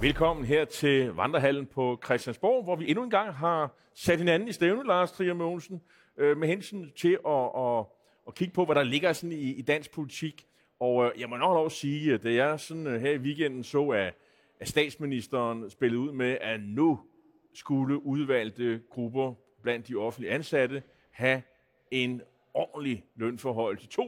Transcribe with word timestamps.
Velkommen 0.00 0.44
her 0.44 0.64
til 0.64 1.12
Vandrehallen 1.12 1.66
på 1.66 2.00
Christiansborg, 2.04 2.64
hvor 2.64 2.76
vi 2.76 2.88
endnu 2.90 3.04
en 3.04 3.10
gang 3.10 3.34
har 3.34 3.76
sat 3.94 4.18
hinanden 4.18 4.48
i 4.48 4.52
stævne, 4.52 4.86
Lars 4.86 5.12
Trier 5.12 5.34
Mogensen, 5.34 5.82
øh, 6.16 6.36
med 6.36 6.48
hensyn 6.48 6.90
til 6.96 7.18
at, 7.26 7.50
at, 7.56 7.84
at 8.28 8.34
kigge 8.34 8.54
på, 8.54 8.64
hvad 8.64 8.74
der 8.74 8.82
ligger 8.82 9.12
sådan 9.12 9.32
i, 9.32 9.52
i 9.52 9.62
dansk 9.62 9.90
politik. 9.92 10.46
Og 10.80 11.04
øh, 11.04 11.20
jeg 11.20 11.28
må 11.28 11.36
nok 11.36 11.54
lov 11.54 11.66
at 11.66 11.72
sige, 11.72 12.14
at 12.14 12.22
det 12.22 12.34
jeg 12.34 12.60
sådan, 12.60 12.86
øh, 12.86 13.00
her 13.00 13.10
i 13.10 13.18
weekenden 13.18 13.64
så, 13.64 13.88
at, 13.88 14.14
at 14.60 14.68
statsministeren 14.68 15.70
spillede 15.70 16.00
ud 16.00 16.12
med, 16.12 16.38
at 16.40 16.60
nu 16.60 17.00
skulle 17.54 18.06
udvalgte 18.06 18.80
grupper 18.90 19.34
blandt 19.62 19.88
de 19.88 19.96
offentlige 19.96 20.32
ansatte 20.32 20.82
have 21.10 21.42
en 21.90 22.22
ordentlig 22.54 23.04
lønforhold 23.16 23.78
til 23.78 24.00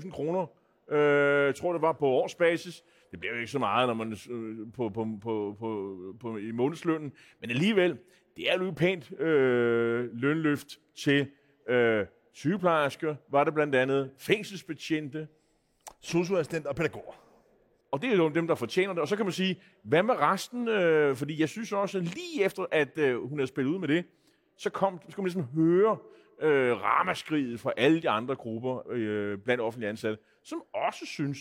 2.500 0.00 0.10
kroner, 0.10 0.46
øh, 0.90 1.54
tror 1.54 1.72
det 1.72 1.82
var 1.82 1.92
på 1.92 2.06
årsbasis. 2.06 2.84
Det 3.10 3.20
bliver 3.20 3.34
jo 3.34 3.40
ikke 3.40 3.50
så 3.50 3.58
meget, 3.58 3.88
når 3.88 3.94
man 3.94 4.12
øh, 4.30 4.72
på, 4.72 4.88
på, 4.88 5.06
på, 5.22 5.56
på, 5.58 5.96
på, 6.20 6.36
i 6.36 6.50
månedslønnen, 6.50 7.12
men 7.40 7.50
alligevel, 7.50 7.98
det 8.36 8.50
er 8.50 8.64
jo 8.64 8.70
pænt 8.70 9.20
øh, 9.20 10.08
lønløft 10.12 10.78
til 10.96 11.26
øh, 11.68 12.06
sygeplejersker, 12.32 13.16
var 13.30 13.44
det 13.44 13.54
blandt 13.54 13.74
andet 13.74 14.10
fængselsbetjente, 14.18 15.28
socioassistent 16.00 16.66
og 16.66 16.76
pædagoger. 16.76 17.14
Og 17.90 18.02
det 18.02 18.12
er 18.12 18.16
jo 18.16 18.28
dem, 18.28 18.46
der 18.46 18.54
fortjener 18.54 18.92
det. 18.92 19.02
Og 19.02 19.08
så 19.08 19.16
kan 19.16 19.26
man 19.26 19.32
sige, 19.32 19.60
hvad 19.82 20.02
med 20.02 20.14
resten? 20.14 20.68
Øh, 20.68 21.16
fordi 21.16 21.40
jeg 21.40 21.48
synes 21.48 21.72
også, 21.72 22.00
lige 22.00 22.44
efter, 22.44 22.66
at 22.70 22.98
øh, 22.98 23.28
hun 23.28 23.38
havde 23.38 23.46
spillet 23.46 23.72
ud 23.72 23.78
med 23.78 23.88
det, 23.88 24.04
så 24.56 24.70
kom, 24.70 25.00
så 25.08 25.16
kom 25.16 25.22
man 25.22 25.26
ligesom 25.26 25.44
høre 25.54 25.96
øh, 26.42 26.82
ramaskriget 26.82 27.60
fra 27.60 27.72
alle 27.76 28.02
de 28.02 28.10
andre 28.10 28.36
grupper 28.36 28.82
øh, 28.90 29.38
blandt 29.38 29.60
offentlige 29.62 29.88
ansatte, 29.88 30.18
som 30.44 30.62
også 30.74 31.06
synes, 31.06 31.38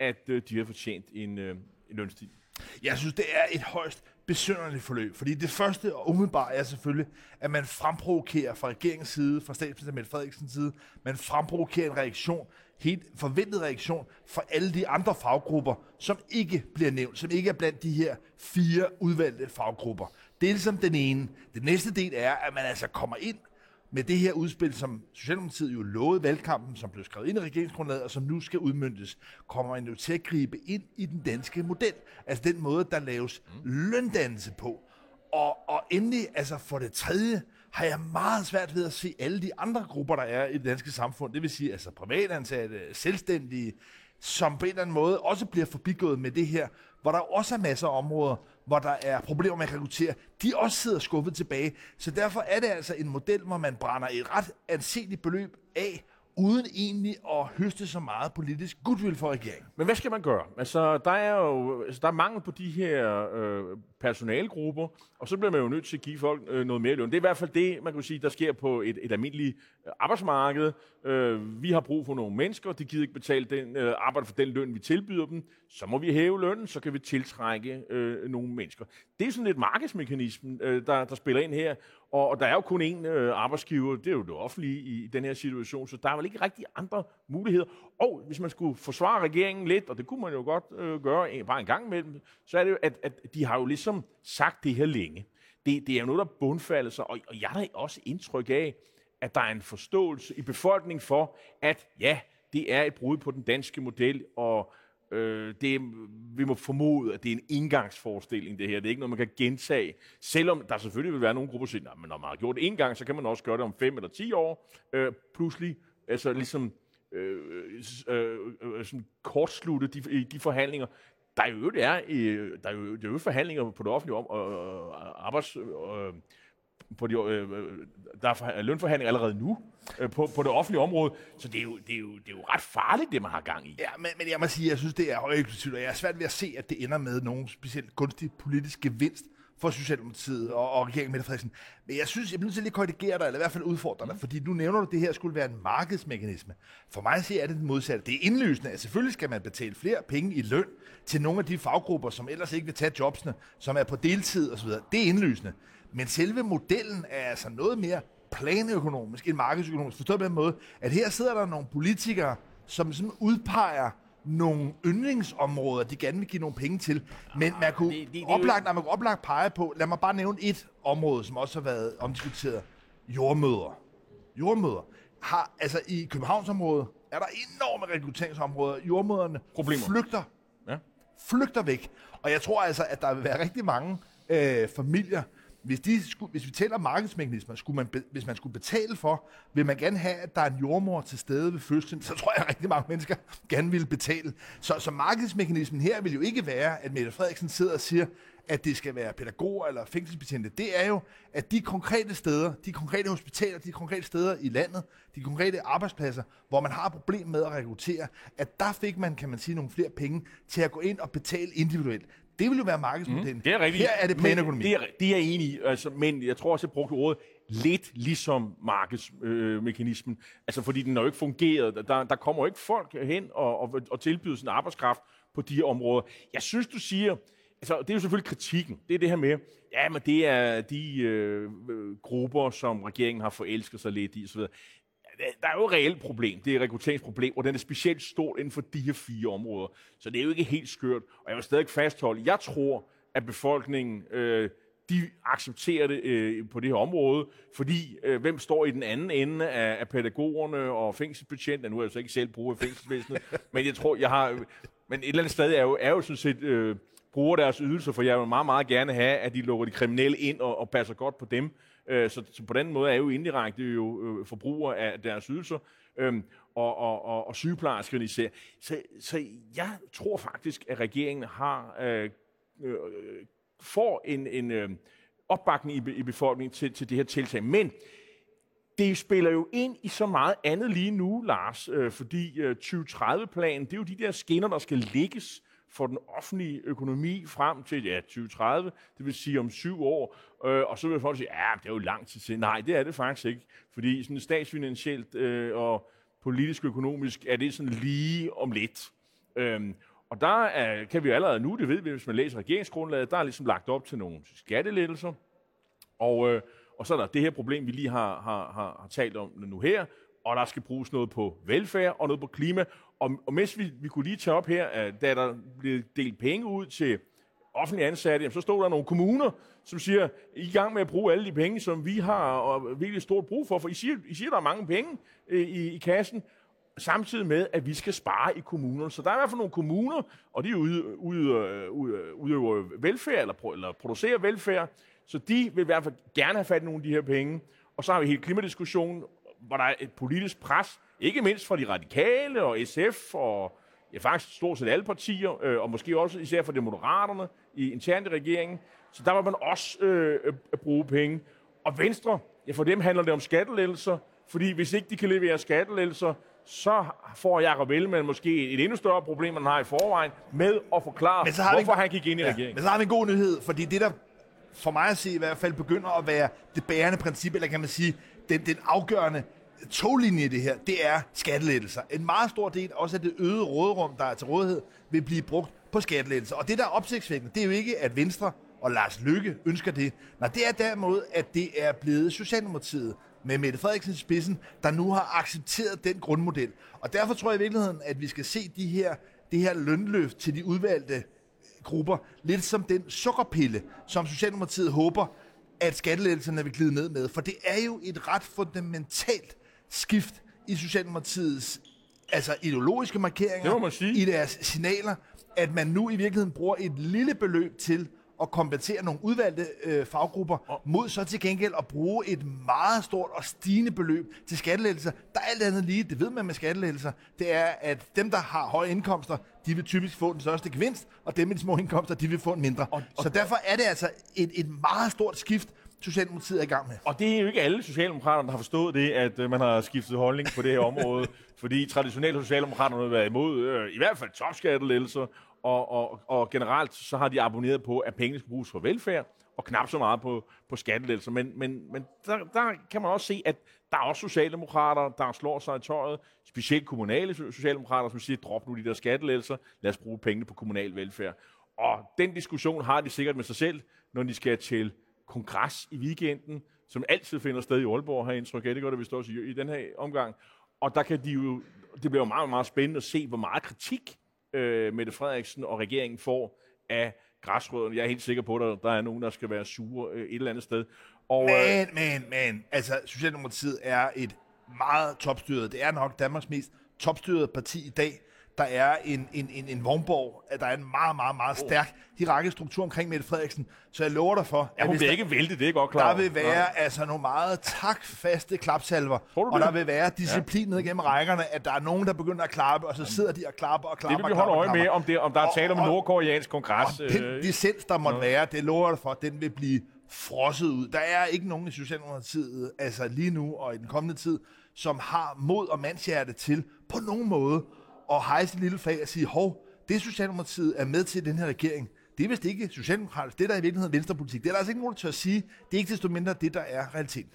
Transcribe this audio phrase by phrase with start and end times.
[0.00, 1.56] at øh, de har fortjent en, øh,
[1.90, 2.28] en lønstil.
[2.82, 7.06] Jeg synes, det er et højst besynderligt forløb, fordi det første og umiddelbart er selvfølgelig,
[7.40, 10.72] at man fremprovokerer fra regeringens side, fra statsminister Mette Frederiksens side,
[11.04, 12.46] man fremprovokerer en reaktion,
[12.80, 17.52] helt forventet reaktion fra alle de andre faggrupper, som ikke bliver nævnt, som ikke er
[17.52, 20.06] blandt de her fire udvalgte faggrupper.
[20.40, 21.28] Det er ligesom den ene.
[21.54, 23.36] Den næste del er, at man altså kommer ind
[23.90, 28.02] med det her udspil, som Socialdemokratiet jo lovede valgkampen, som blev skrevet ind i regeringsgrundlaget,
[28.02, 31.62] og som nu skal udmyndtes, kommer man jo til at gribe ind i den danske
[31.62, 31.92] model.
[32.26, 34.80] Altså den måde, der laves løndannelse på.
[35.32, 39.42] Og, og endelig, altså for det tredje, har jeg meget svært ved at se alle
[39.42, 43.72] de andre grupper, der er i det danske samfund, det vil sige altså privatansatte, selvstændige,
[44.20, 46.68] som på en eller anden måde også bliver forbigået med det her,
[47.02, 48.36] hvor der også er masser af områder,
[48.70, 51.72] hvor der er problemer med at rekruttere, de også sidder skuffet tilbage.
[51.98, 56.04] Så derfor er det altså en model, hvor man brænder et ret anseligt beløb af,
[56.36, 59.66] uden egentlig at høste så meget politisk goodwill for regeringen.
[59.76, 60.42] Men hvad skal man gøre?
[60.58, 63.64] Altså, der er jo altså, der er mangel på de her øh,
[64.00, 64.88] personalgrupper,
[65.18, 67.06] og så bliver man jo nødt til at give folk øh, noget mere løn.
[67.06, 69.56] Det er i hvert fald det, man kan sige, der sker på et, et almindeligt
[69.86, 70.72] øh, arbejdsmarked.
[71.04, 74.34] Øh, vi har brug for nogle mennesker, de gider ikke betale den, øh, arbejde for
[74.34, 75.44] den løn, vi tilbyder dem.
[75.68, 78.84] Så må vi hæve lønnen, så kan vi tiltrække øh, nogle mennesker.
[79.18, 81.74] Det er sådan et markedsmekanisme, øh, der, der spiller ind her,
[82.12, 85.04] og, og der er jo kun én øh, arbejdsgiver, det er jo det offentlige i,
[85.04, 87.66] i den her situation, så der er vel ikke rigtig andre muligheder.
[87.98, 91.32] Og hvis man skulle forsvare regeringen lidt, og det kunne man jo godt øh, gøre
[91.32, 93.89] en, bare en gang imellem, så er det jo, at, at de har jo ligesom
[94.22, 95.26] sagt det her længe.
[95.66, 98.74] Det, det er jo noget, der bundfalder sig, og, og jeg har også indtryk af,
[99.20, 102.20] at der er en forståelse i befolkningen for, at ja,
[102.52, 104.72] det er et brud på den danske model, og
[105.12, 105.80] Øh, det,
[106.36, 108.80] vi må formode, at det er en indgangsforestilling, det her.
[108.80, 109.94] Det er ikke noget, man kan gentage.
[110.20, 112.66] Selvom der selvfølgelig vil være nogle grupper, der siger, men når man har gjort det
[112.66, 114.70] en gang, så kan man også gøre det om fem eller ti år.
[114.92, 115.76] Øh, pludselig,
[116.08, 116.72] altså ligesom
[117.12, 117.38] øh,
[118.08, 120.86] øh, øh, øh sådan kortslutte de, de forhandlinger.
[121.40, 123.92] Der er jo det er, øh, der er jo, der er jo forhandlinger på det
[123.92, 125.56] offentlige om, og og arbejds...
[125.56, 126.14] Øh,
[126.98, 127.86] på de, øh, øh
[128.22, 129.58] der er lønforhandlinger allerede nu
[129.98, 132.32] øh, på, på det offentlige område, så det er, jo, det, er jo, det er
[132.32, 133.76] jo ret farligt, det man har gang i.
[133.78, 136.18] Ja, men, men jeg må sige, jeg synes, det er højeklusivt, og jeg er svært
[136.18, 139.24] ved at se, at det ender med nogen specielt gunstig politisk gevinst
[139.60, 141.50] for Socialdemokratiet og, og regeringen Mette Frederiksen.
[141.86, 143.64] Men jeg synes, jeg bliver nødt til at lige korrigere dig, eller i hvert fald
[143.64, 144.20] udfordre dig, mm.
[144.20, 146.54] fordi nu nævner du, at det her skulle være en markedsmekanisme.
[146.90, 148.04] For mig siger er det den modsatte.
[148.06, 150.64] Det er indlysende, at selvfølgelig skal man betale flere penge i løn
[151.06, 154.52] til nogle af de faggrupper, som ellers ikke vil tage jobsene, som er på deltid
[154.52, 154.68] osv.
[154.68, 155.52] Det er indlysende.
[155.92, 158.00] Men selve modellen er altså noget mere
[158.32, 159.96] planøkonomisk end markedsøkonomisk.
[159.96, 163.90] Forstået på den måde, at her sidder der nogle politikere, som sådan udpeger
[164.24, 167.02] nogle yndlingsområder, de gerne vil give nogle penge til.
[167.36, 170.14] Men man kunne, det, det, det, oplagt, man kunne oplagt pege på, lad mig bare
[170.14, 172.62] nævne et område, som også har været omdiskuteret.
[173.08, 173.78] Jordmøder.
[174.36, 174.86] Jordmøder.
[175.20, 178.78] Har, altså i Københavnsområdet er der enorme rekrutteringsområder.
[178.84, 179.84] Jordmøderne Problemer.
[179.86, 180.22] flygter.
[180.68, 180.76] Ja.
[181.28, 181.90] Flygter væk.
[182.22, 183.98] Og jeg tror altså, at der vil være rigtig mange
[184.28, 185.22] øh, familier,
[185.62, 189.66] hvis, de skulle, hvis vi tæller markedsmekanismer, skulle man, hvis man skulle betale for, vil
[189.66, 192.44] man gerne have, at der er en jordmor til stede ved fødslen, så tror jeg,
[192.44, 193.14] at rigtig mange mennesker
[193.48, 194.32] gerne vil betale.
[194.60, 198.06] Så, så markedsmekanismen her vil jo ikke være, at Mette Frederiksen sidder og siger,
[198.48, 200.48] at det skal være pædagoger eller fængselsbetjente.
[200.48, 201.00] Det er jo,
[201.32, 204.82] at de konkrete steder, de konkrete hospitaler, de konkrete steder i landet,
[205.14, 208.06] de konkrete arbejdspladser, hvor man har problem med at rekruttere,
[208.38, 211.10] at der fik man, kan man sige, nogle flere penge til at gå ind og
[211.10, 212.06] betale individuelt.
[212.40, 213.34] Det vil jo være markedsmodellen.
[213.34, 213.82] Mm, det er rigtigt.
[213.82, 214.62] Her er det planøkonomi.
[214.62, 217.18] Det er, det er jeg enig i, altså, men jeg tror også, jeg brugte ordet
[217.48, 220.16] lidt ligesom markedsmekanismen.
[220.20, 221.74] Øh, altså, fordi den har jo ikke fungeret.
[221.88, 225.00] Der, der kommer jo ikke folk hen og, og, og tilbyder sin arbejdskraft
[225.34, 226.02] på de områder.
[226.34, 227.16] Jeg synes, du siger,
[227.62, 228.80] altså, det er jo selvfølgelig kritikken.
[228.88, 229.38] Det er det her med,
[229.72, 231.50] ja, men det er de øh,
[232.02, 234.40] grupper, som regeringen har forelsket sig lidt i, osv
[235.18, 236.40] der er jo et reelt problem.
[236.40, 239.68] Det er et rekrutteringsproblem, og den er specielt stort inden for de her fire områder.
[239.98, 241.02] Så det er jo ikke helt skørt.
[241.24, 244.50] Og jeg vil stadig fastholde, jeg tror, at befolkningen, øh,
[244.90, 247.26] de accepterer det øh, på det her område,
[247.56, 251.68] fordi øh, hvem står i den anden ende af, af pædagogerne og fængselsbetjentene?
[251.68, 253.22] Nu er jeg så ikke selv bruger fængselsvæsenet,
[253.52, 254.44] men jeg tror, jeg har...
[254.88, 256.42] Men et eller andet sted er jo, er jo sådan set...
[256.42, 256.76] Øh,
[257.12, 260.16] bruger deres ydelser, for jeg vil meget, meget gerne have, at de lukker de kriminelle
[260.16, 261.50] ind og, og passer godt på dem.
[261.90, 265.58] Øh, så, så på den måde er jo indirekte jo øh, forbrugere af deres ydelser.
[265.96, 266.22] Øh,
[266.54, 268.28] og, og, og, og sygeplejerskerne især.
[268.60, 269.24] Så, så
[269.56, 272.10] jeg tror faktisk, at regeringen har øh,
[272.62, 272.76] øh,
[273.60, 274.70] får en, en øh,
[275.28, 277.44] opbakning i, i befolkningen til, til det her tiltag.
[277.44, 277.72] Men
[278.78, 283.64] det spiller jo ind i så meget andet lige nu, Lars, øh, fordi øh, 2030-planen,
[283.64, 287.84] det er jo de der skinner, der skal ligges for den offentlige økonomi frem til
[287.84, 290.16] ja, 2030, det vil sige om syv år.
[290.44, 292.38] Øh, og så vil folk sige, ja, det er jo lang tid til.
[292.38, 295.90] Nej, det er det faktisk ikke, fordi sådan statsfinansielt øh, og
[296.22, 298.90] politisk økonomisk er det sådan lige om lidt.
[299.36, 299.74] Øhm,
[300.10, 303.10] og der er, kan vi jo allerede nu, det ved vi, hvis man læser regeringsgrundlaget,
[303.10, 305.12] der er ligesom lagt op til nogle skattelettelser.
[305.98, 306.42] Og, øh,
[306.78, 309.32] og så er der det her problem, vi lige har, har, har, har talt om
[309.36, 309.84] nu her,
[310.24, 312.64] og der skal bruges noget på velfærd og noget på klima.
[313.00, 316.18] Og, og mens vi, vi kunne lige tage op her, at da der blev delt
[316.18, 316.98] penge ud til
[317.54, 319.30] offentlige ansatte, jamen, så stod der nogle kommuner,
[319.64, 322.32] som siger, I er i gang med at bruge alle de penge, som vi har
[322.32, 324.98] og virkelig stort brug for, for I siger, I siger der er mange penge
[325.28, 326.22] øh, i, i kassen,
[326.78, 328.90] samtidig med, at vi skal spare i kommunerne.
[328.90, 330.02] Så der er i hvert fald nogle kommuner,
[330.32, 331.68] og de udøver,
[332.14, 334.68] udøver velfærd, eller, eller producerer velfærd,
[335.06, 337.40] så de vil i hvert fald gerne have fat i nogle af de her penge.
[337.76, 339.04] Og så har vi hele klimadiskussionen,
[339.40, 343.58] hvor der er et politisk pres, ikke mindst fra de radikale og SF og
[343.92, 347.72] ja, faktisk stort set alle partier, øh, og måske også især for de moderaterne i
[347.72, 348.58] internt i regeringen.
[348.92, 351.20] Så der var man også øh, at bruge penge.
[351.64, 353.98] Og Venstre, ja, for dem handler det om skattelettelser,
[354.28, 356.14] fordi hvis ikke de kan levere skattelettelser,
[356.44, 356.84] så
[357.16, 360.82] får Jacob Ellemann måske et endnu større problem, end han har i forvejen, med at
[360.82, 362.54] forklare, men så har hvorfor vi, han gik ind i ja, regeringen.
[362.54, 363.90] Men så har vi en god nyhed, fordi det, der
[364.52, 367.60] for mig at se i hvert fald begynder at være det bærende princip, eller kan
[367.60, 367.96] man sige,
[368.28, 369.22] den, den afgørende
[369.70, 371.82] toglinje i det her, det er skattelettelser.
[371.90, 375.22] En meget stor del også af det øgede råderum, der er til rådighed, vil blive
[375.22, 376.36] brugt på skattelettelser.
[376.36, 379.72] Og det, der er opsigtsvækkende, det er jo ikke, at Venstre og Lars Lykke ønsker
[379.72, 379.92] det.
[380.20, 384.70] Nej, det er derimod, at det er blevet Socialdemokratiet, med Mette Frederiksen i spidsen, der
[384.70, 386.52] nu har accepteret den grundmodel.
[386.80, 388.94] Og derfor tror jeg i virkeligheden, at vi skal se de her,
[389.32, 391.02] det her lønløft til de udvalgte
[391.62, 395.06] grupper lidt som den sukkerpille, som Socialdemokratiet håber,
[395.60, 397.08] at skattelettelserne vil glide ned med.
[397.08, 399.36] For det er jo et ret fundamentalt
[399.70, 401.60] skift i Socialdemokratiets
[402.12, 403.50] altså ideologiske markeringer,
[403.96, 404.94] i deres signaler,
[405.36, 407.88] at man nu i virkeligheden bruger et lille beløb til
[408.22, 413.10] at kompensere nogle udvalgte øh, faggrupper, mod så til gengæld at bruge et meget stort
[413.14, 414.90] og stigende beløb til skattelettelser.
[414.90, 418.18] Der er alt andet lige, det ved man med skattelettelser, det er, at dem, der
[418.18, 419.16] har høje indkomster,
[419.46, 422.18] de vil typisk få den største gevinst, og dem med de små indkomster, de vil
[422.18, 422.66] få en mindre.
[422.70, 425.48] Og, og, så derfor er det altså et, et meget stort skift,
[425.80, 426.76] Socialdemokratiet er i gang med.
[426.84, 429.60] Og det er jo ikke alle socialdemokrater, der har forstået det, at øh, man har
[429.60, 431.06] skiftet holdning på det her område.
[431.40, 435.06] fordi traditionelt har socialdemokraterne været imod øh, i hvert fald topskattelettelser,
[435.42, 439.16] og, og, og generelt så har de abonneret på, at pengene skal bruges for velfærd,
[439.36, 441.10] og knap så meget på, på skattelettelser.
[441.10, 443.36] Men, men, men der, der kan man også se, at
[443.72, 448.48] der er også socialdemokrater, der slår sig i tøjet, specielt kommunale socialdemokrater, som siger, drop
[448.48, 451.14] nu de der skattelettelser, lad os bruge pengene på kommunal velfærd.
[451.58, 453.60] Og den diskussion har de sikkert med sig selv,
[453.92, 454.72] når de skal til
[455.10, 458.54] kongres i weekenden, som altid finder sted i Aalborg, har indtryk af.
[458.54, 460.14] Det gør det vist også i, i den her omgang.
[460.60, 461.42] Og der kan de jo,
[461.82, 463.98] det bliver jo meget, meget spændende at se, hvor meget kritik
[464.32, 467.76] øh, Mette Frederiksen og regeringen får af græsrødderne.
[467.76, 470.08] Jeg er helt sikker på, at der, der er nogen, der skal være sure øh,
[470.08, 470.64] et eller andet sted.
[471.08, 474.16] Og, øh, men, øh, men, men, altså Socialdemokratiet er et
[474.58, 478.00] meget topstyret, det er nok Danmarks mest topstyret parti i dag
[478.40, 481.74] der er en, en, en, en vognborg, at der er en meget, meget, meget stærk
[481.98, 483.46] hierarkisk struktur omkring Mette Frederiksen.
[483.72, 485.88] Så jeg lover dig for, ja, hun bliver ikke væltet, det er godt klar.
[485.88, 486.44] Der vil være ja.
[486.56, 490.54] altså nogle meget takfaste klapsalver, og der vil være disciplin ja.
[490.54, 493.24] ned gennem rækkerne, at der er nogen, der begynder at klappe, og så sidder de
[493.26, 493.96] og klapper og klapper.
[493.96, 496.30] Det vil vi holde øje med, om, det, om der er tale om en nordkoreansk
[496.30, 496.80] kongres.
[496.80, 500.46] Og den øh, licens, der måtte være, det lover dig for, den vil blive frosset
[500.46, 500.68] ud.
[500.68, 504.18] Der er ikke nogen i Socialdemokratiet, altså lige nu og i den kommende tid,
[504.54, 507.44] som har mod og mandshjerte til på nogen måde
[507.90, 511.26] at hejse et lille fag og sige, hov, det Socialdemokratiet er med til den her
[511.26, 514.22] regering, det er vist ikke socialdemokratisk, det der er i virkeligheden venstrepolitik.
[514.22, 515.22] Det er der altså ikke nogen, der tør at sige.
[515.50, 517.10] Det er ikke desto mindre det, der er realiteten.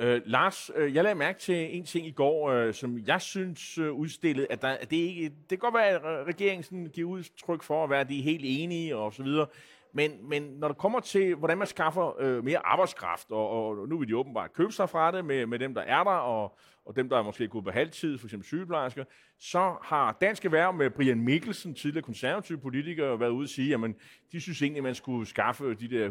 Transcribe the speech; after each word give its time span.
Øh, 0.00 0.20
Lars, 0.24 0.70
øh, 0.76 0.94
jeg 0.94 1.02
lagde 1.02 1.18
mærke 1.18 1.38
til 1.38 1.76
en 1.76 1.84
ting 1.84 2.06
i 2.06 2.10
går, 2.10 2.50
øh, 2.50 2.74
som 2.74 2.98
jeg 3.06 3.20
synes 3.20 3.78
øh, 3.78 3.92
udstillede, 3.92 4.46
at, 4.50 4.62
der, 4.62 4.68
at 4.68 4.90
det, 4.90 4.96
ikke, 4.96 5.24
det 5.24 5.48
kan 5.48 5.58
godt 5.58 5.74
være, 5.74 5.88
at 5.88 6.26
regeringen 6.26 6.62
sådan 6.62 6.86
giver 6.86 7.10
udtryk 7.10 7.62
for 7.62 7.84
at 7.84 7.90
være 7.90 8.04
de 8.04 8.18
er 8.18 8.22
helt 8.22 8.44
enige 8.46 8.96
og 8.96 9.12
så 9.12 9.22
videre. 9.22 9.46
Men, 9.94 10.28
men 10.28 10.42
når 10.42 10.68
det 10.68 10.76
kommer 10.76 11.00
til, 11.00 11.34
hvordan 11.34 11.58
man 11.58 11.66
skaffer 11.66 12.20
øh, 12.20 12.44
mere 12.44 12.66
arbejdskraft, 12.66 13.30
og, 13.30 13.50
og 13.50 13.88
nu 13.88 13.98
vil 13.98 14.08
de 14.08 14.16
åbenbart 14.16 14.52
købe 14.52 14.72
sig 14.72 14.90
fra 14.90 15.12
det 15.12 15.24
med, 15.24 15.46
med 15.46 15.58
dem, 15.58 15.74
der 15.74 15.82
er 15.82 16.04
der, 16.04 16.10
og, 16.10 16.56
og 16.86 16.96
dem, 16.96 17.08
der 17.08 17.18
er 17.18 17.22
måske 17.22 17.48
gået 17.48 17.64
på 17.64 17.70
halvtid, 17.70 18.18
f.eks. 18.18 18.34
sygeplejersker, 18.42 19.04
så 19.38 19.76
har 19.82 20.16
Dansk 20.20 20.44
Erhverv 20.44 20.74
med 20.74 20.90
Brian 20.90 21.20
Mikkelsen, 21.20 21.74
tidligere 21.74 22.02
konservativ 22.02 22.60
politiker, 22.60 23.16
været 23.16 23.30
ude 23.30 23.44
og 23.44 23.48
sige, 23.48 23.74
at 23.74 23.80
de 24.32 24.40
synes 24.40 24.62
egentlig, 24.62 24.78
at 24.78 24.84
man 24.84 24.94
skulle 24.94 25.26
skaffe 25.26 25.74
de 25.74 25.88
der 25.88 26.10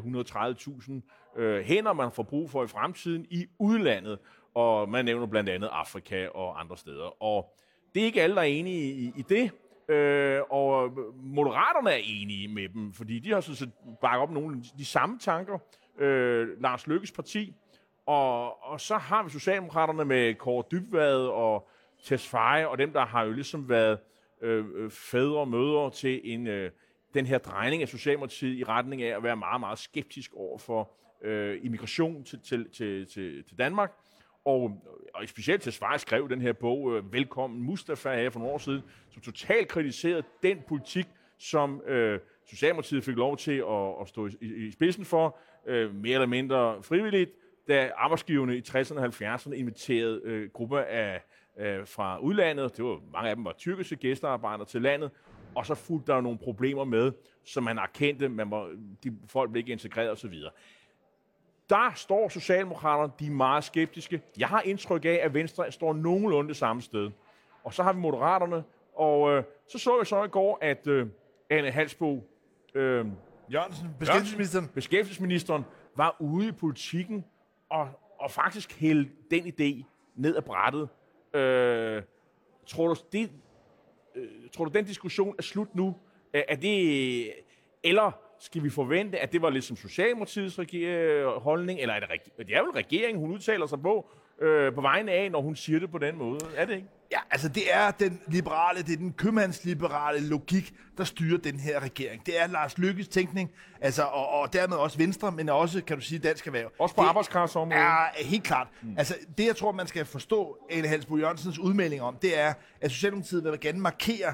130.000 1.36 1.42
øh, 1.42 1.64
hænder, 1.64 1.94
man 1.94 2.12
får 2.12 2.24
brug 2.24 2.50
for 2.50 2.64
i 2.64 2.68
fremtiden 2.68 3.26
i 3.30 3.48
udlandet. 3.60 4.20
Og 4.56 4.90
man 4.90 5.06
nævner 5.06 5.28
blandt 5.28 5.50
andet 5.50 5.70
Afrika 5.72 6.28
og 6.28 6.60
andre 6.60 6.78
steder. 6.78 7.24
Og 7.24 7.58
det 7.96 8.02
er 8.02 8.06
ikke 8.06 8.22
alle, 8.22 8.36
der 8.36 8.42
er 8.42 8.46
enige 8.46 8.94
i, 8.94 9.14
i 9.18 9.22
det. 9.22 9.52
Øh, 9.96 10.42
og 10.50 10.92
Moderaterne 11.24 11.92
er 11.92 12.02
enige 12.04 12.48
med 12.48 12.70
dem, 12.70 12.94
fordi 12.94 13.20
de 13.20 13.32
har 13.32 13.42
sådan 13.42 13.56
set 13.56 13.72
bakket 14.02 14.22
op 14.22 14.32
nogle 14.32 14.58
af 14.58 14.78
de 14.78 14.86
samme 14.86 15.20
tanker. 15.20 15.60
Øh, 16.00 16.62
Lars 16.62 16.88
Lykkes 16.88 17.12
parti. 17.12 17.56
Og, 18.06 18.64
og 18.64 18.82
så 18.82 18.98
har 18.98 19.24
vi 19.24 19.30
Socialdemokraterne 19.30 20.06
med 20.06 20.36
Kåre 20.36 20.64
Dybvad 20.72 21.28
og 21.28 21.70
Tesfaye, 22.04 22.68
og 22.68 22.78
dem, 22.78 22.94
der 22.94 23.06
har 23.06 23.24
jo 23.24 23.32
ligesom 23.32 23.70
været 23.70 24.00
øh, 24.42 24.66
øh, 24.76 24.92
fædre 24.92 25.40
og 25.40 25.48
mødre 25.48 25.92
til 25.92 26.22
en, 26.24 26.48
øh, 26.48 26.72
den 27.14 27.26
her 27.26 27.38
drejning 27.38 27.82
af 27.82 27.88
Socialdemokratiet 27.88 28.60
i 28.60 28.64
retning 28.64 29.02
af 29.02 29.16
at 29.16 29.24
være 29.24 29.36
meget, 29.38 29.60
meget 29.60 29.80
skeptisk 29.80 30.34
over 30.34 30.58
for 30.58 30.92
øh, 31.22 31.60
immigration 31.64 32.24
til, 32.24 32.40
til, 32.40 32.70
til, 32.70 33.08
til, 33.08 33.44
til 33.44 33.58
Danmark. 33.58 33.92
Og, 34.46 34.82
og 35.14 35.28
specielt 35.28 35.62
til 35.62 35.74
skrev 35.98 36.30
den 36.30 36.42
her 36.42 36.54
bog, 36.54 36.96
øh, 36.96 37.14
Velkommen 37.14 37.64
Mustafa, 37.64 38.16
her 38.16 38.30
for 38.30 38.40
nogle 38.40 38.54
år 38.54 38.58
siden, 38.58 38.82
som 39.10 39.22
totalt 39.22 39.68
kritiserede 39.68 40.24
den 40.44 40.58
politik, 40.68 41.06
som 41.38 41.82
øh, 41.82 42.20
Socialdemokratiet 42.46 43.04
fik 43.04 43.16
lov 43.16 43.38
til 43.38 43.58
at, 43.70 44.02
at 44.02 44.08
stå 44.08 44.28
i, 44.28 44.68
i 44.68 44.72
spidsen 44.72 45.06
for, 45.06 45.38
øh, 45.68 45.96
mere 45.96 46.14
eller 46.14 46.28
mindre 46.28 46.84
frivilligt, 46.84 47.32
da 47.68 47.92
arbejdsgiverne 47.96 48.58
i 48.58 48.62
60'erne 48.62 49.00
og 49.00 49.06
70'erne 49.06 49.54
inviterede 49.54 50.22
øh, 50.24 50.50
grupper 50.50 50.80
af, 50.80 51.22
øh, 51.60 51.88
fra 51.88 52.20
udlandet, 52.20 52.78
det 52.78 52.86
var, 52.86 53.00
mange 53.14 53.30
af 53.30 53.36
dem 53.36 53.46
var 53.46 53.54
tyrkiske 53.58 53.96
gæstearbejdere 53.96 54.66
til 54.66 54.82
landet, 54.82 55.12
og 55.56 55.66
så 55.66 55.76
fulgte 55.76 56.12
der 56.12 56.22
nogle 56.22 56.38
problemer 56.38 56.84
med, 56.84 57.12
som 57.46 57.64
man 57.64 57.78
erkendte, 57.78 58.30
man 58.30 58.52
var, 58.52 58.70
de 59.04 59.18
folk 59.28 59.52
blev 59.52 59.60
ikke 59.60 59.72
integreret 59.72 60.12
osv 60.12 60.34
der 61.72 61.92
står 61.96 62.30
Socialdemokraterne, 62.30 63.14
de 63.20 63.26
er 63.26 63.32
meget 63.32 63.64
skeptiske. 63.64 64.22
Jeg 64.38 64.48
har 64.48 64.62
indtryk 64.62 65.06
af, 65.06 65.20
at 65.24 65.34
Venstre 65.34 65.72
står 65.72 65.94
nogenlunde 65.94 66.50
det 66.50 66.58
samme 66.58 66.82
sted. 66.82 67.12
Og 67.64 67.74
så 67.74 67.84
har 67.84 67.94
vi 67.94 68.00
Moderaterne, 68.00 68.64
og 68.96 69.32
øh, 69.32 69.44
så 69.68 69.78
så 69.78 69.98
jeg 69.98 70.08
så 70.08 70.24
i 70.24 70.28
går, 70.28 70.58
at 70.62 70.88
øh, 70.88 71.08
Anne 71.50 71.72
Halsbo, 71.72 72.24
øh, 72.76 73.06
Jørgensen, 73.54 73.90
beskæftigelsesministeren. 74.00 74.68
beskæftigelsesministeren, 74.68 75.66
var 75.96 76.16
ude 76.20 76.48
i 76.48 76.52
politikken 76.52 77.26
og, 77.72 77.90
og 78.20 78.32
faktisk 78.32 78.80
hælde 78.80 79.10
den 79.32 79.44
idé 79.44 79.84
ned 80.16 80.36
ad 80.36 80.42
brættet. 80.42 80.90
Øh, 81.34 82.04
tror, 82.68 82.88
du, 82.88 82.96
det, 83.12 83.32
øh, 84.16 84.28
tror 84.54 84.66
du, 84.66 84.72
den 84.72 84.86
diskussion 84.86 85.36
er 85.38 85.42
slut 85.42 85.76
nu? 85.76 85.96
Øh, 86.34 86.44
er 86.48 86.56
det, 86.56 87.34
eller 87.84 88.12
skal 88.40 88.64
vi 88.64 88.70
forvente, 88.70 89.20
at 89.20 89.32
det 89.32 89.42
var 89.42 89.50
lidt 89.50 89.66
som 89.66 89.78
Socialdemokratiets 89.78 90.60
holdning, 91.38 91.80
eller 91.80 91.94
er 91.94 92.00
det, 92.00 92.48
det 92.48 92.56
er 92.56 92.62
vel 92.62 92.72
regeringen, 92.72 93.22
hun 93.22 93.32
udtaler 93.32 93.66
sig 93.66 93.82
på, 93.82 94.10
øh, 94.40 94.74
på 94.74 94.82
vegne 94.82 95.12
af, 95.12 95.32
når 95.32 95.42
hun 95.42 95.56
siger 95.56 95.80
det 95.80 95.92
på 95.92 95.98
den 95.98 96.18
måde? 96.18 96.40
Er 96.56 96.66
det 96.66 96.76
ikke? 96.76 96.88
Ja, 97.12 97.20
altså 97.32 97.50
det 97.50 97.74
er 97.74 97.92
den 97.92 98.22
liberale, 98.28 98.82
det 98.82 98.94
er 98.94 98.98
den 98.98 99.14
købmandsliberale 99.14 100.28
logik, 100.28 100.74
der 100.98 101.04
styrer 101.04 101.38
den 101.38 101.60
her 101.60 101.80
regering. 101.80 102.26
Det 102.26 102.42
er 102.42 102.48
Lars 102.48 102.78
Lykkes 102.78 103.08
tænkning, 103.08 103.52
altså, 103.82 104.04
og, 104.04 104.30
og 104.30 104.54
dermed 104.54 104.78
også 104.78 104.98
Venstre, 104.98 105.32
men 105.32 105.50
også, 105.50 105.82
kan 105.84 105.98
du 105.98 106.04
sige, 106.04 106.20
dansk 106.20 106.48
erhverv. 106.48 106.72
Også 106.80 106.96
på 106.96 107.02
arbejdskraftsområdet? 107.02 107.82
Ja, 107.82 108.06
helt 108.26 108.44
klart. 108.44 108.68
Mm. 108.82 108.98
Altså 108.98 109.16
det, 109.38 109.46
jeg 109.46 109.56
tror, 109.56 109.72
man 109.72 109.88
skal 109.88 110.06
forstå 110.06 110.58
Ane 110.70 110.88
Halsbo 110.88 111.18
Jørgensens 111.18 111.60
udmelding 111.60 112.02
om, 112.02 112.18
det 112.22 112.40
er, 112.40 112.54
at 112.82 112.92
Socialdemokratiet 112.92 113.44
vil 113.44 113.60
gerne 113.60 113.80
markere, 113.80 114.34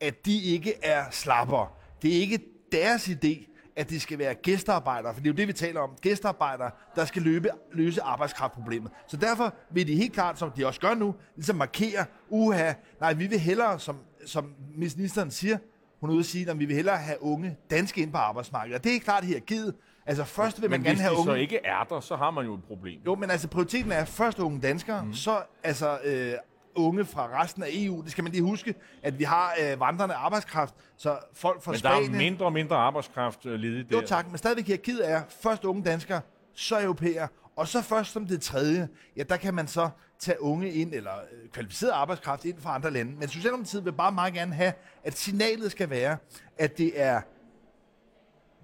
at 0.00 0.26
de 0.26 0.42
ikke 0.42 0.74
er 0.82 1.04
slapper. 1.10 1.76
Det 2.02 2.16
er 2.16 2.20
ikke 2.20 2.40
deres 2.72 3.08
idé, 3.08 3.55
at 3.76 3.90
de 3.90 4.00
skal 4.00 4.18
være 4.18 4.34
gæstearbejdere, 4.34 5.14
for 5.14 5.20
det 5.20 5.26
er 5.28 5.32
jo 5.32 5.36
det, 5.36 5.48
vi 5.48 5.52
taler 5.52 5.80
om. 5.80 5.90
Gæstearbejdere, 6.00 6.70
der 6.96 7.04
skal 7.04 7.22
løbe, 7.22 7.48
løse 7.72 8.02
arbejdskraftproblemet. 8.02 8.90
Så 9.06 9.16
derfor 9.16 9.54
vil 9.70 9.86
de 9.86 9.94
helt 9.94 10.12
klart, 10.12 10.38
som 10.38 10.50
de 10.50 10.66
også 10.66 10.80
gør 10.80 10.94
nu, 10.94 11.14
ligesom 11.36 11.56
markere, 11.56 12.04
uha, 12.28 12.72
nej, 13.00 13.12
vi 13.12 13.26
vil 13.26 13.38
hellere, 13.38 13.78
som, 13.78 13.98
som 14.26 14.54
ministeren 14.76 15.30
siger, 15.30 15.58
hun 16.00 16.10
er 16.10 16.14
ude 16.14 16.20
at 16.20 16.26
sige, 16.26 16.50
at 16.50 16.58
vi 16.58 16.64
vil 16.64 16.76
hellere 16.76 16.96
have 16.96 17.22
unge 17.22 17.56
danske 17.70 18.00
ind 18.00 18.12
på 18.12 18.18
arbejdsmarkedet. 18.18 18.78
Og 18.78 18.84
det 18.84 18.96
er 18.96 19.00
klart 19.00 19.24
her 19.24 19.40
givet. 19.40 19.74
Altså 20.06 20.24
først 20.24 20.62
vil 20.62 20.70
man 20.70 20.80
men 20.80 20.86
gerne 20.86 21.00
have 21.00 21.12
unge... 21.12 21.30
Men 21.30 21.38
hvis 21.38 21.50
så 21.50 21.56
ikke 21.56 21.66
er 21.66 21.84
der, 21.84 22.00
så 22.00 22.16
har 22.16 22.30
man 22.30 22.44
jo 22.44 22.54
et 22.54 22.64
problem. 22.64 23.00
Jo, 23.06 23.14
men 23.14 23.30
altså 23.30 23.48
prioriteten 23.48 23.92
er 23.92 24.04
først 24.04 24.38
unge 24.38 24.60
danskere, 24.60 25.04
mm. 25.04 25.12
så 25.14 25.42
altså 25.62 25.98
øh, 26.04 26.32
unge 26.76 27.04
fra 27.04 27.42
resten 27.42 27.62
af 27.62 27.68
EU. 27.72 28.02
Det 28.02 28.10
skal 28.10 28.24
man 28.24 28.32
lige 28.32 28.42
huske, 28.42 28.74
at 29.02 29.18
vi 29.18 29.24
har 29.24 29.54
øh, 29.60 29.80
vandrende 29.80 30.14
arbejdskraft, 30.14 30.74
så 30.96 31.18
folk 31.34 31.62
fra 31.62 31.70
men 31.72 31.78
Spanien... 31.78 32.02
Men 32.02 32.10
der 32.12 32.18
er 32.18 32.30
mindre 32.30 32.46
og 32.46 32.52
mindre 32.52 32.76
arbejdskraft 32.76 33.46
øh, 33.46 33.60
ledigt 33.60 33.90
der. 33.90 33.96
Jo 33.96 34.06
tak, 34.06 34.28
men 34.28 34.38
stadigvæk 34.38 34.66
hierarkiet 34.66 35.10
er 35.10 35.22
først 35.42 35.64
unge 35.64 35.84
danskere, 35.84 36.20
så 36.54 36.82
europæer, 36.82 37.26
og 37.56 37.68
så 37.68 37.82
først 37.82 38.12
som 38.12 38.26
det 38.26 38.42
tredje, 38.42 38.88
ja, 39.16 39.22
der 39.22 39.36
kan 39.36 39.54
man 39.54 39.68
så 39.68 39.88
tage 40.18 40.42
unge 40.42 40.72
ind, 40.72 40.94
eller 40.94 41.12
øh, 41.12 41.48
kvalificeret 41.50 41.90
arbejdskraft 41.90 42.44
ind 42.44 42.60
fra 42.60 42.74
andre 42.74 42.90
lande. 42.90 43.12
Men 43.18 43.28
Socialdemokratiet 43.28 43.84
vil 43.84 43.92
bare 43.92 44.12
meget 44.12 44.34
gerne 44.34 44.54
have, 44.54 44.72
at 45.04 45.18
signalet 45.18 45.70
skal 45.70 45.90
være, 45.90 46.16
at 46.58 46.78
det 46.78 47.00
er 47.00 47.20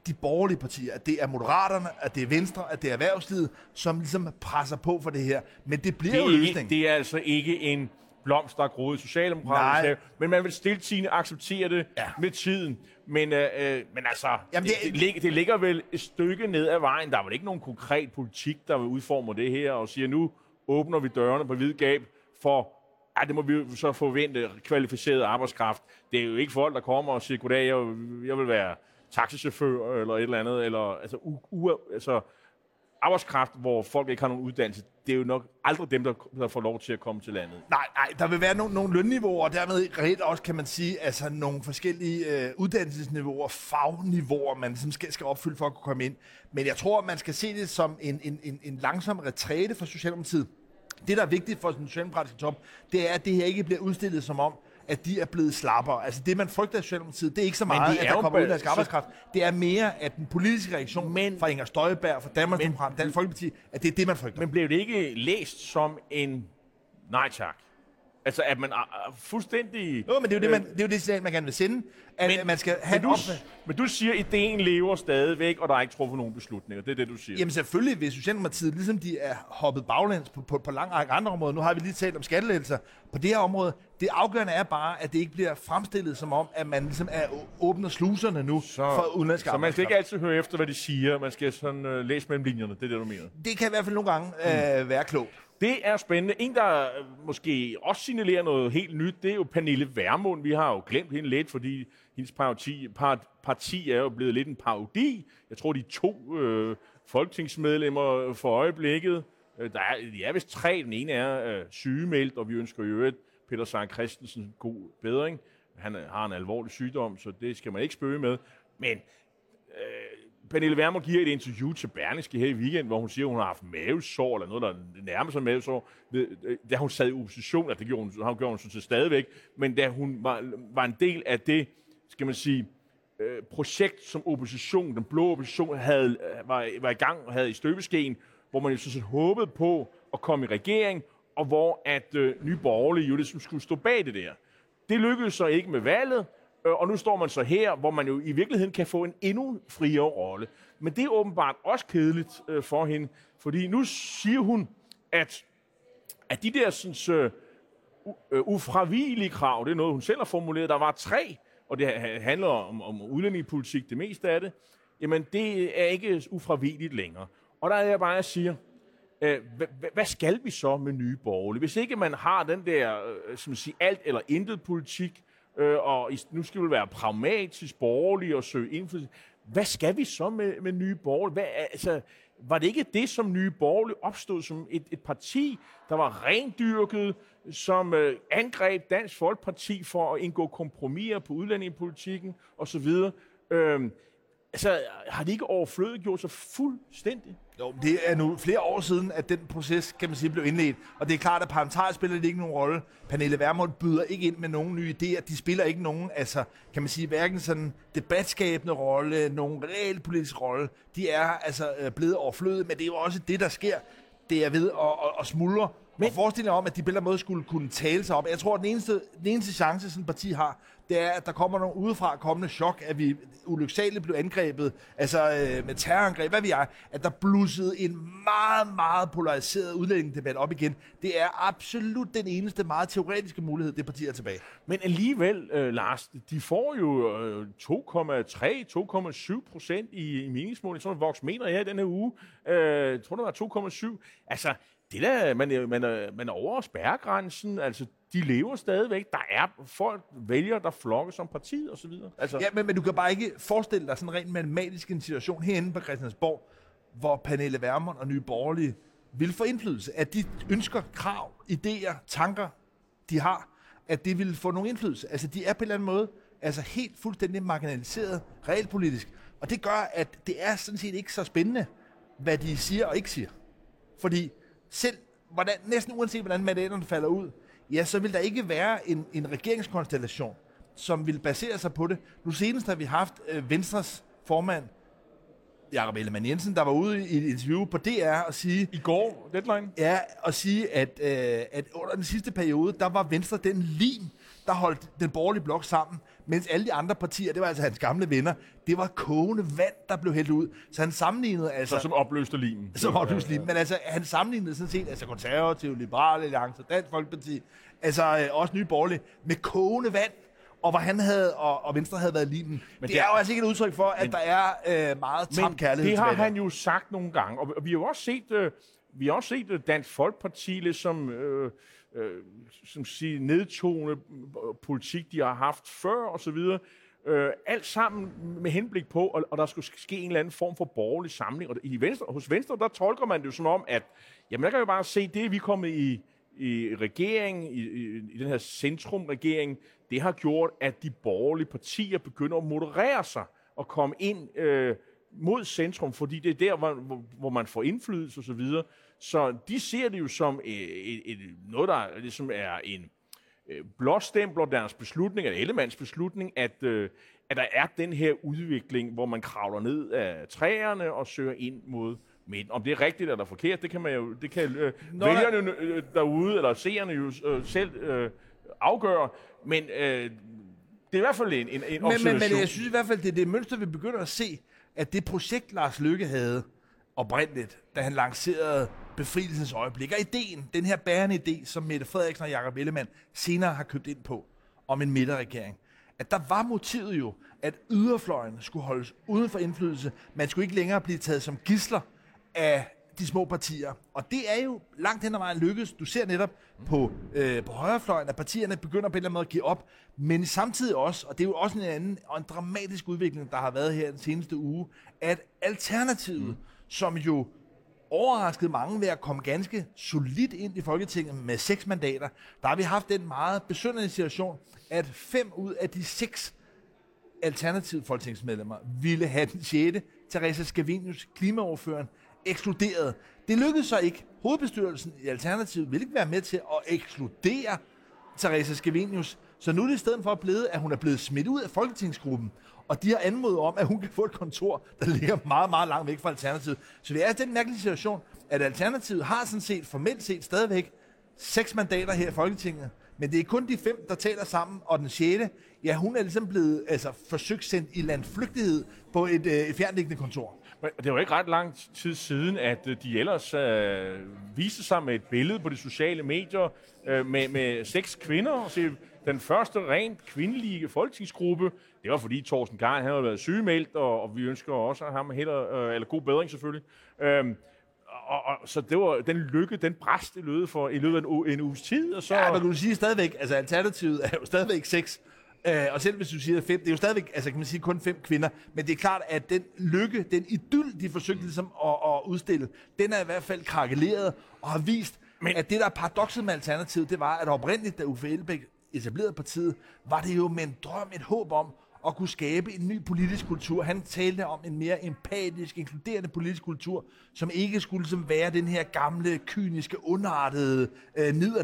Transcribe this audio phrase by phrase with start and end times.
[0.07, 3.51] de borgerlige partier, at det er Moderaterne, at det er Venstre, at det er erhvervslivet,
[3.75, 5.41] som ligesom presser på for det her.
[5.65, 6.71] Men det bliver det jo løsning.
[6.71, 7.91] Det er altså ikke en
[8.25, 9.87] blomst, der er groet i Socialdemokraterne.
[9.87, 12.05] Have, men man vil stiltigende acceptere det ja.
[12.19, 12.79] med tiden.
[13.07, 16.69] Men, øh, øh, men altså, Jamen, det, det, det, det ligger vel et stykke ned
[16.69, 17.11] ad vejen.
[17.11, 20.31] Der er vel ikke nogen konkret politik, der vil udforme det her og siger, nu
[20.69, 22.03] åbner vi dørene på hvid gab
[22.43, 22.83] for
[23.21, 25.83] Ja, det må vi så forvente kvalificeret arbejdskraft.
[26.13, 27.77] Det er jo ikke folk, der kommer og siger, goddag, jeg,
[28.27, 28.77] jeg vil være
[29.11, 32.21] taxichauffør eller et eller andet, eller altså, u, u, altså
[33.03, 36.49] arbejdskraft, hvor folk ikke har nogen uddannelse, det er jo nok aldrig dem, der, der
[36.49, 37.63] får lov til at komme til landet.
[37.71, 41.01] Nej, nej, der vil være nogle, nogle lønniveauer, og dermed reelt også, kan man sige,
[41.01, 46.05] altså nogle forskellige øh, uddannelsesniveauer, fagniveauer, man som skal, skal opfylde for at kunne komme
[46.05, 46.17] ind.
[46.53, 49.85] Men jeg tror, man skal se det som en, en, en, en langsom retræte for
[49.85, 50.47] Socialdemokratiet.
[51.09, 53.81] Det, der er vigtigt for den socialdemokratiske top, det er, at det her ikke bliver
[53.81, 54.53] udstillet som om,
[54.93, 56.05] at de er blevet slappere.
[56.05, 58.67] Altså det, man frygter af Socialdemokratiet, det er ikke så meget, at der kommer udenlandsk
[58.67, 59.07] arbejdskraft.
[59.35, 63.15] Det er mere, at den politiske reaktion men, fra Inger Støjberg, fra Danmarks Demokrat, Dansk
[63.15, 64.41] Folkeparti, at det er det, man frygter.
[64.41, 66.45] Men blev det ikke læst som en
[67.11, 67.57] nej tak?
[68.25, 70.05] Altså, at man er fuldstændig...
[70.09, 71.55] Jo, men det er jo det, man, det, er jo det signal, man gerne vil
[71.55, 71.83] sende.
[72.19, 73.17] At men, man skal have men, du,
[73.67, 76.83] men du siger, at ideen lever stadigvæk, og der er ikke truffet nogen beslutninger.
[76.83, 77.39] Det er det, du siger.
[77.39, 81.33] Jamen selvfølgelig vil Socialdemokratiet, ligesom de er hoppet baglæns på, på, på lang række andre
[81.33, 81.53] områder.
[81.53, 82.79] Nu har vi lige talt om skattelettelser.
[83.13, 86.47] På det her område, det afgørende er bare, at det ikke bliver fremstillet som om,
[86.55, 87.27] at man ligesom er
[87.61, 90.75] åbner sluserne nu så, for udenlandske Så man skal ikke altid høre efter, hvad de
[90.75, 91.19] siger.
[91.19, 92.75] Man skal sådan uh, læse mellem linjerne.
[92.75, 93.25] Det er det, du mener.
[93.45, 94.89] Det kan i hvert fald nogle gange uh, mm.
[94.89, 95.31] være klogt.
[95.63, 96.35] Det er spændende.
[96.39, 100.43] En, der øh, måske også signalerer noget helt nyt, det er jo Pernille Vermund.
[100.43, 101.85] Vi har jo glemt hende lidt, fordi
[102.17, 105.31] hendes parti, part, parti er jo blevet lidt en parodi.
[105.51, 106.77] Jeg tror, de to øh,
[107.07, 109.25] folketingsmedlemmer for øjeblikket.
[109.59, 110.83] Øh, der er, de er vist tre.
[110.85, 113.17] Den ene er øh, sygemeldt, og vi ønsker jo et
[113.49, 115.41] Peter Søren Christensen god bedring.
[115.77, 118.39] Han øh, har en alvorlig sygdom, så det skal man ikke spøge med.
[118.79, 118.99] Men
[119.69, 120.12] øh,
[120.53, 123.39] Pernille Vermund giver et interview til Berlingske her i weekend, hvor hun siger, at hun
[123.39, 126.29] har haft mavesår, eller noget, der nærmer sig mavesår, øh,
[126.71, 129.75] da hun sad i opposition, at det gjorde hun, hun, gjorde hun sådan stadigvæk, men
[129.75, 131.69] da hun var, var en del af det,
[132.09, 132.69] skal man sige,
[133.19, 137.51] øh, projekt, som opposition, den blå opposition, havde, øh, var, var i gang og havde
[137.51, 138.17] i støbeskeen,
[138.51, 141.03] hvor man jo sådan set håbede på at komme i regering,
[141.37, 144.33] og hvor at øh, Nye Borgerlige jo ligesom skulle stå bag det der.
[144.89, 146.27] Det lykkedes så ikke med valget,
[146.65, 149.15] Øh, og nu står man så her, hvor man jo i virkeligheden kan få en
[149.21, 150.47] endnu friere rolle.
[150.79, 154.69] Men det er åbenbart også kedeligt øh, for hende, fordi nu siger hun,
[155.13, 155.45] at,
[156.29, 157.31] at de der sådan, øh,
[158.33, 161.37] øh, ufravigelige krav, det er noget, hun selv har formuleret, der var tre,
[161.69, 161.89] og det
[162.21, 164.53] handler om, om udlændingepolitik, det meste af det,
[165.01, 167.27] jamen det er ikke ufravigeligt længere.
[167.61, 168.55] Og der er jeg bare, jeg siger,
[169.23, 169.41] øh,
[169.93, 171.59] hvad skal vi så med nye borgerlige?
[171.59, 175.25] Hvis ikke man har den der, øh, som siger, alt eller intet politik,
[175.57, 179.09] øh, og nu skal vi være pragmatisk borgerlige og søge indflydelse,
[179.45, 181.33] hvad skal vi så med, med nye borgerlige?
[181.33, 182.01] Hvad, altså,
[182.39, 187.15] var det ikke det, som nye borgerlige opstod som et, et parti, der var rendyrket,
[187.51, 192.89] som øh, angreb Dansk Folkeparti for at indgå kompromiser på udlændingepolitikken osv.?
[193.51, 193.91] Øh,
[194.53, 197.37] altså, har de ikke overflødet gjort sig fuldstændig?
[197.61, 200.77] Jo, det er nu flere år siden, at den proces, kan man sige, blev indledt.
[201.01, 202.83] Og det er klart, at parlamentarisk spiller det ikke nogen rolle.
[203.09, 205.21] Pernille Vermund byder ikke ind med nogen nye idéer.
[205.21, 210.69] De spiller ikke nogen, altså, kan man sige, hverken sådan debatskabende rolle, nogen realpolitisk rolle.
[210.97, 213.79] De er altså øh, blevet overflødet, men det er jo også det, der sker.
[214.31, 215.69] Det er ved at, at, at smuldre.
[215.97, 216.09] Men...
[216.09, 218.27] Og forestil om, at de på en måde skulle kunne tale sig op.
[218.31, 220.59] Jeg tror, at den eneste, den eneste chance, sådan et parti har,
[220.89, 225.31] det er, at der kommer nogle udefra kommende chok, at vi ulyksaligt blev angrebet, altså
[225.31, 227.93] øh, med terrorangreb, hvad vi er, at der blussede en
[228.25, 230.77] meget, meget polariseret udlændingedebat op igen.
[231.03, 234.39] Det er absolut den eneste meget teoretiske mulighed, det parti er tilbage.
[234.67, 241.23] Men alligevel, øh, Lars, de får jo øh, 2,3-2,7 procent i, i meningsmåling, sådan voks
[241.23, 242.13] mener jeg i denne uge.
[242.49, 243.99] Øh, jeg tror, det var 2,7.
[244.27, 244.55] Altså,
[244.93, 249.07] det der, man, øh, man, øh, man er over spærregrænsen, altså de lever stadigvæk.
[249.13, 252.11] Der er folk, vælger, der flokker som partiet og så videre.
[252.19, 252.39] Altså.
[252.41, 255.73] Ja, men, men du kan bare ikke forestille dig sådan rent matematisk en situation herinde
[255.73, 256.49] på Christiansborg,
[256.95, 258.75] hvor Pernille Vermund og Nye Borgerlige
[259.13, 259.99] vil få indflydelse.
[259.99, 262.49] At de ønsker krav, idéer, tanker,
[263.11, 263.49] de har,
[263.89, 265.13] at det vil få nogen indflydelse.
[265.13, 266.11] Altså, de er på en eller anden måde
[266.43, 269.09] altså helt fuldstændig marginaliseret realpolitisk.
[269.41, 271.67] Og det gør, at det er sådan set ikke så spændende,
[272.19, 273.29] hvad de siger og ikke siger.
[274.01, 274.33] Fordi
[274.73, 274.97] selv,
[275.31, 277.31] hvordan, næsten uanset hvordan mandaterne falder ud,
[277.71, 280.35] ja, så vil der ikke være en, en regeringskonstellation,
[280.77, 281.99] som vil basere sig på det.
[282.25, 284.65] Nu senest har vi haft øh, Venstres formand,
[285.73, 288.69] Jakob Ellemann Jensen, der var ude i et interview på DR og sige...
[288.73, 289.73] I går, deadline?
[289.79, 294.03] Ja, og sige, at, øh, at under den sidste periode, der var Venstre den lim,
[294.47, 297.79] der holdt den borgerlige blok sammen, mens alle de andre partier, det var altså hans
[297.79, 298.35] gamle venner,
[298.67, 300.49] det var kogende vand, der blev hældt ud.
[300.73, 301.77] Så han sammenlignede altså...
[301.77, 302.71] Så som opløste limen.
[302.75, 303.47] Som opløste limen.
[303.47, 307.43] Men altså, han sammenlignede sådan set, altså konservative, liberale alliance, dansk folkeparti,
[307.83, 310.13] altså øh, også nye borgerlige, med kogende vand,
[310.63, 312.63] og hvor han havde, og, og Venstre havde været limen.
[312.81, 315.29] Men det, er jo altså ikke et udtryk for, at men, der er øh, meget
[315.29, 318.31] tam kærlighed det har han jo sagt nogle gange, og, vi har jo også set,
[318.31, 318.51] øh,
[318.95, 321.11] vi har også set øh, Dansk Folkeparti ligesom...
[321.11, 321.51] Øh,
[321.95, 322.23] øh,
[322.65, 323.97] som sige, nedtone
[324.63, 326.59] politik, de har haft før og så videre.
[327.07, 330.57] Øh, alt sammen med henblik på, og, og der skulle ske en eller anden form
[330.57, 331.51] for borgerlig samling.
[331.51, 333.83] Og i Venstre, hos Venstre, der tolker man det jo som om, at
[334.31, 336.01] jamen, der kan jo bare se, det vi er kommet i,
[336.39, 339.59] i regeringen, i, i, i den her centrumregering,
[339.91, 343.25] det har gjort, at de borgerlige partier begynder at moderere sig
[343.57, 344.77] og komme ind øh,
[345.13, 348.41] mod centrum, fordi det er der, hvor, hvor man får indflydelse osv.
[349.03, 352.91] Så, de ser det jo som et, et, noget, der ligesom er en
[353.51, 356.91] øh, blåstempler deres beslutning, eller Ellemands beslutning, at, øh,
[357.31, 361.63] at der er den her udvikling, hvor man kravler ned af træerne og søger ind
[361.67, 362.53] mod midten.
[362.53, 365.83] Om det er rigtigt eller forkert, det kan man jo, det kan øh, vælgerne øh,
[365.95, 368.11] derude, eller seerne jo øh, selv øh,
[368.61, 369.09] afgøre,
[369.47, 370.11] men øh,
[370.91, 372.87] det er i hvert fald en, en, en men, men, men jeg synes i hvert
[372.87, 374.39] fald, det er det mønster, vi begynder at se,
[374.77, 376.43] at det projekt, Lars Lykke havde
[376.97, 382.25] oprindeligt, da han lancerede befrielsens øjeblik, og ideen, den her bærende idé, som Mette Frederiksen
[382.25, 384.27] og Jakob Ellemann senere har købt ind på,
[384.69, 385.57] om en midterregering,
[385.99, 389.93] at der var motivet jo, at yderfløjen skulle holdes uden for indflydelse.
[390.15, 391.81] Man skulle ikke længere blive taget som gisler
[392.35, 393.73] af de små partier.
[393.95, 395.73] Og det er jo langt hen ad vejen lykkedes.
[395.73, 396.31] Du ser netop
[396.67, 399.67] på, øh, på højrefløjen, at partierne begynder på en eller anden måde at give op,
[399.97, 403.37] men samtidig også, og det er jo også en anden og en dramatisk udvikling, der
[403.37, 404.67] har været her den seneste uge,
[405.01, 406.37] at Alternativet, mm.
[406.69, 407.27] som jo
[407.93, 412.09] overraskede mange ved at komme ganske solidt ind i Folketinget med seks mandater,
[412.43, 414.37] der har vi haft den meget besynderlige situation,
[414.71, 416.35] at fem ud af de seks
[417.23, 419.79] alternative folketingsmedlemmer ville have den 6
[420.11, 421.89] Teresa Scavenius, klimaoverføren,
[422.25, 422.95] ekskluderet.
[423.29, 424.05] Det lykkedes så ikke.
[424.23, 427.57] Hovedbestyrelsen i Alternativet ville ikke være med til at ekskludere
[428.17, 429.19] Teresa Scavenius.
[429.39, 431.51] Så nu er det i stedet for blevet, at hun er blevet smidt ud af
[431.51, 432.33] Folketingsgruppen.
[432.69, 435.69] Og de har anmodet om, at hun kan få et kontor, der ligger meget, meget
[435.69, 436.59] langt væk fra Alternativet.
[436.83, 440.73] Så det er den mærkelige situation, at Alternativet har sådan set formelt set stadigvæk
[441.17, 442.71] seks mandater her i Folketinget.
[442.99, 445.31] Men det er kun de fem, der taler sammen, og den sjette,
[445.65, 449.97] ja, hun er ligesom blevet altså, forsøgt sendt i landflygtighed på et, øh, et fjernliggende
[449.97, 450.35] kontor.
[450.63, 453.99] Men Det var ikke ret lang tid siden, at øh, de ellers øh,
[454.37, 456.53] viste sig med et billede på de sociale medier
[456.87, 458.49] øh, med, med seks kvinder.
[458.49, 458.71] Så
[459.07, 461.51] den første rent kvindelige folketingsgruppe.
[461.83, 465.55] Det var fordi Thorsten Gein havde været sygemeldt, og, og vi ønsker også ham heller,
[465.55, 466.63] øh, eller god bedring selvfølgelig.
[467.03, 467.37] Øhm,
[468.09, 471.11] og, og, så det var den lykke, den bræst i løbet, for, i løbet af
[471.11, 471.95] en, en uges tid.
[471.95, 475.01] Og så, Ja, men du siger stadigvæk, altså alternativet er jo stadigvæk seks.
[475.49, 477.61] Øh, og selv hvis du siger fem, det er jo stadigvæk, altså kan man sige
[477.61, 481.49] kun fem kvinder, men det er klart, at den lykke, den idyll, de forsøgte ligesom
[481.65, 485.61] at, at udstille, den er i hvert fald krakeleret og har vist, Men- at det
[485.61, 488.41] der er paradokset med Alternativet, det var, at oprindeligt, da Uffe Elbæk
[488.75, 489.55] etablerede partiet,
[489.89, 491.47] var det jo med en drøm, et håb om
[491.87, 493.63] at kunne skabe en ny politisk kultur.
[493.63, 498.49] Han talte om en mere empatisk, inkluderende politisk kultur, som ikke skulle som være den
[498.49, 501.37] her gamle, kyniske, underartede øh, ned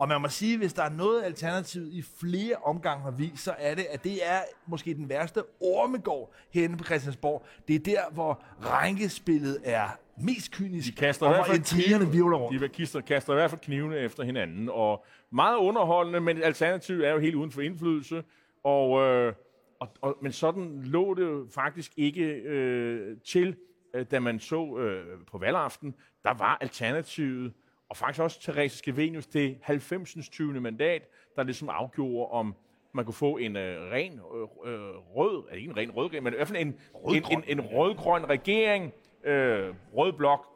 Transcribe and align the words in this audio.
og 0.00 0.08
man 0.08 0.20
må 0.20 0.28
sige, 0.28 0.58
hvis 0.58 0.72
der 0.72 0.82
er 0.82 0.90
noget 0.90 1.22
alternativ 1.22 1.88
i 1.92 2.02
flere 2.02 2.56
omgange 2.64 3.02
har 3.02 3.10
vist, 3.10 3.44
så 3.44 3.54
er 3.58 3.74
det, 3.74 3.86
at 3.90 4.04
det 4.04 4.28
er 4.30 4.40
måske 4.66 4.94
den 4.94 5.08
værste 5.08 5.42
ormegård 5.60 6.34
herinde 6.50 6.76
på 6.76 6.84
Christiansborg. 6.84 7.46
Det 7.68 7.76
er 7.76 7.78
der, 7.78 8.00
hvor 8.12 8.42
rænkespillet 8.62 9.58
er 9.64 9.88
mest 10.22 10.52
kynisk, 10.52 10.90
De 10.90 10.96
kaster 10.96 11.26
og 11.26 11.32
i 11.32 11.34
hvert 11.34 11.46
hvor 11.46 11.52
fald 11.52 11.58
intrigerne 11.58 12.12
virvler 12.12 12.36
rundt. 12.36 12.60
De 12.60 12.68
kaster, 12.68 13.00
kaster 13.00 13.32
i 13.32 13.36
hvert 13.36 13.50
fald 13.50 13.60
knivene 13.60 13.98
efter 13.98 14.22
hinanden, 14.24 14.68
og 14.72 15.04
meget 15.32 15.56
underholdende, 15.56 16.20
men 16.20 16.42
alternativet 16.42 17.08
er 17.08 17.12
jo 17.12 17.18
helt 17.18 17.34
uden 17.34 17.50
for 17.50 17.60
indflydelse, 17.60 18.24
og, 18.64 19.00
øh, 19.00 19.32
og, 19.80 19.88
og, 20.00 20.18
men 20.22 20.32
sådan 20.32 20.82
lå 20.82 21.14
det 21.14 21.52
faktisk 21.54 21.92
ikke 21.96 22.24
øh, 22.24 23.16
til, 23.26 23.56
øh, 23.94 24.06
da 24.10 24.20
man 24.20 24.40
så 24.40 24.78
øh, 24.78 25.04
på 25.30 25.38
valgaften, 25.38 25.94
der 26.24 26.34
var 26.34 26.58
alternativet, 26.60 27.52
og 27.88 27.96
faktisk 27.96 28.22
også 28.22 28.40
Therese 28.40 28.76
Scavenius, 28.76 29.26
det 29.26 29.58
90. 29.62 30.14
20. 30.30 30.60
mandat, 30.60 31.02
der 31.36 31.42
ligesom 31.42 31.68
afgjorde, 31.68 32.30
om 32.30 32.54
man 32.92 33.04
kunne 33.04 33.14
få 33.14 33.36
en 33.36 33.56
øh, 33.56 33.90
ren 33.92 34.12
øh, 34.12 34.78
rød, 35.16 35.44
ikke 35.54 35.70
en 35.70 35.76
ren 35.76 35.90
rød 35.90 36.20
men 36.20 36.32
i 36.32 36.36
hvert 36.36 36.48
fald 36.48 36.58
en, 36.58 36.74
en, 37.08 37.24
en, 37.30 37.44
en 37.46 37.60
rød-grøn 37.60 38.28
regering, 38.28 38.92
øh, 39.24 39.74
rød 39.94 40.12
blok, 40.12 40.46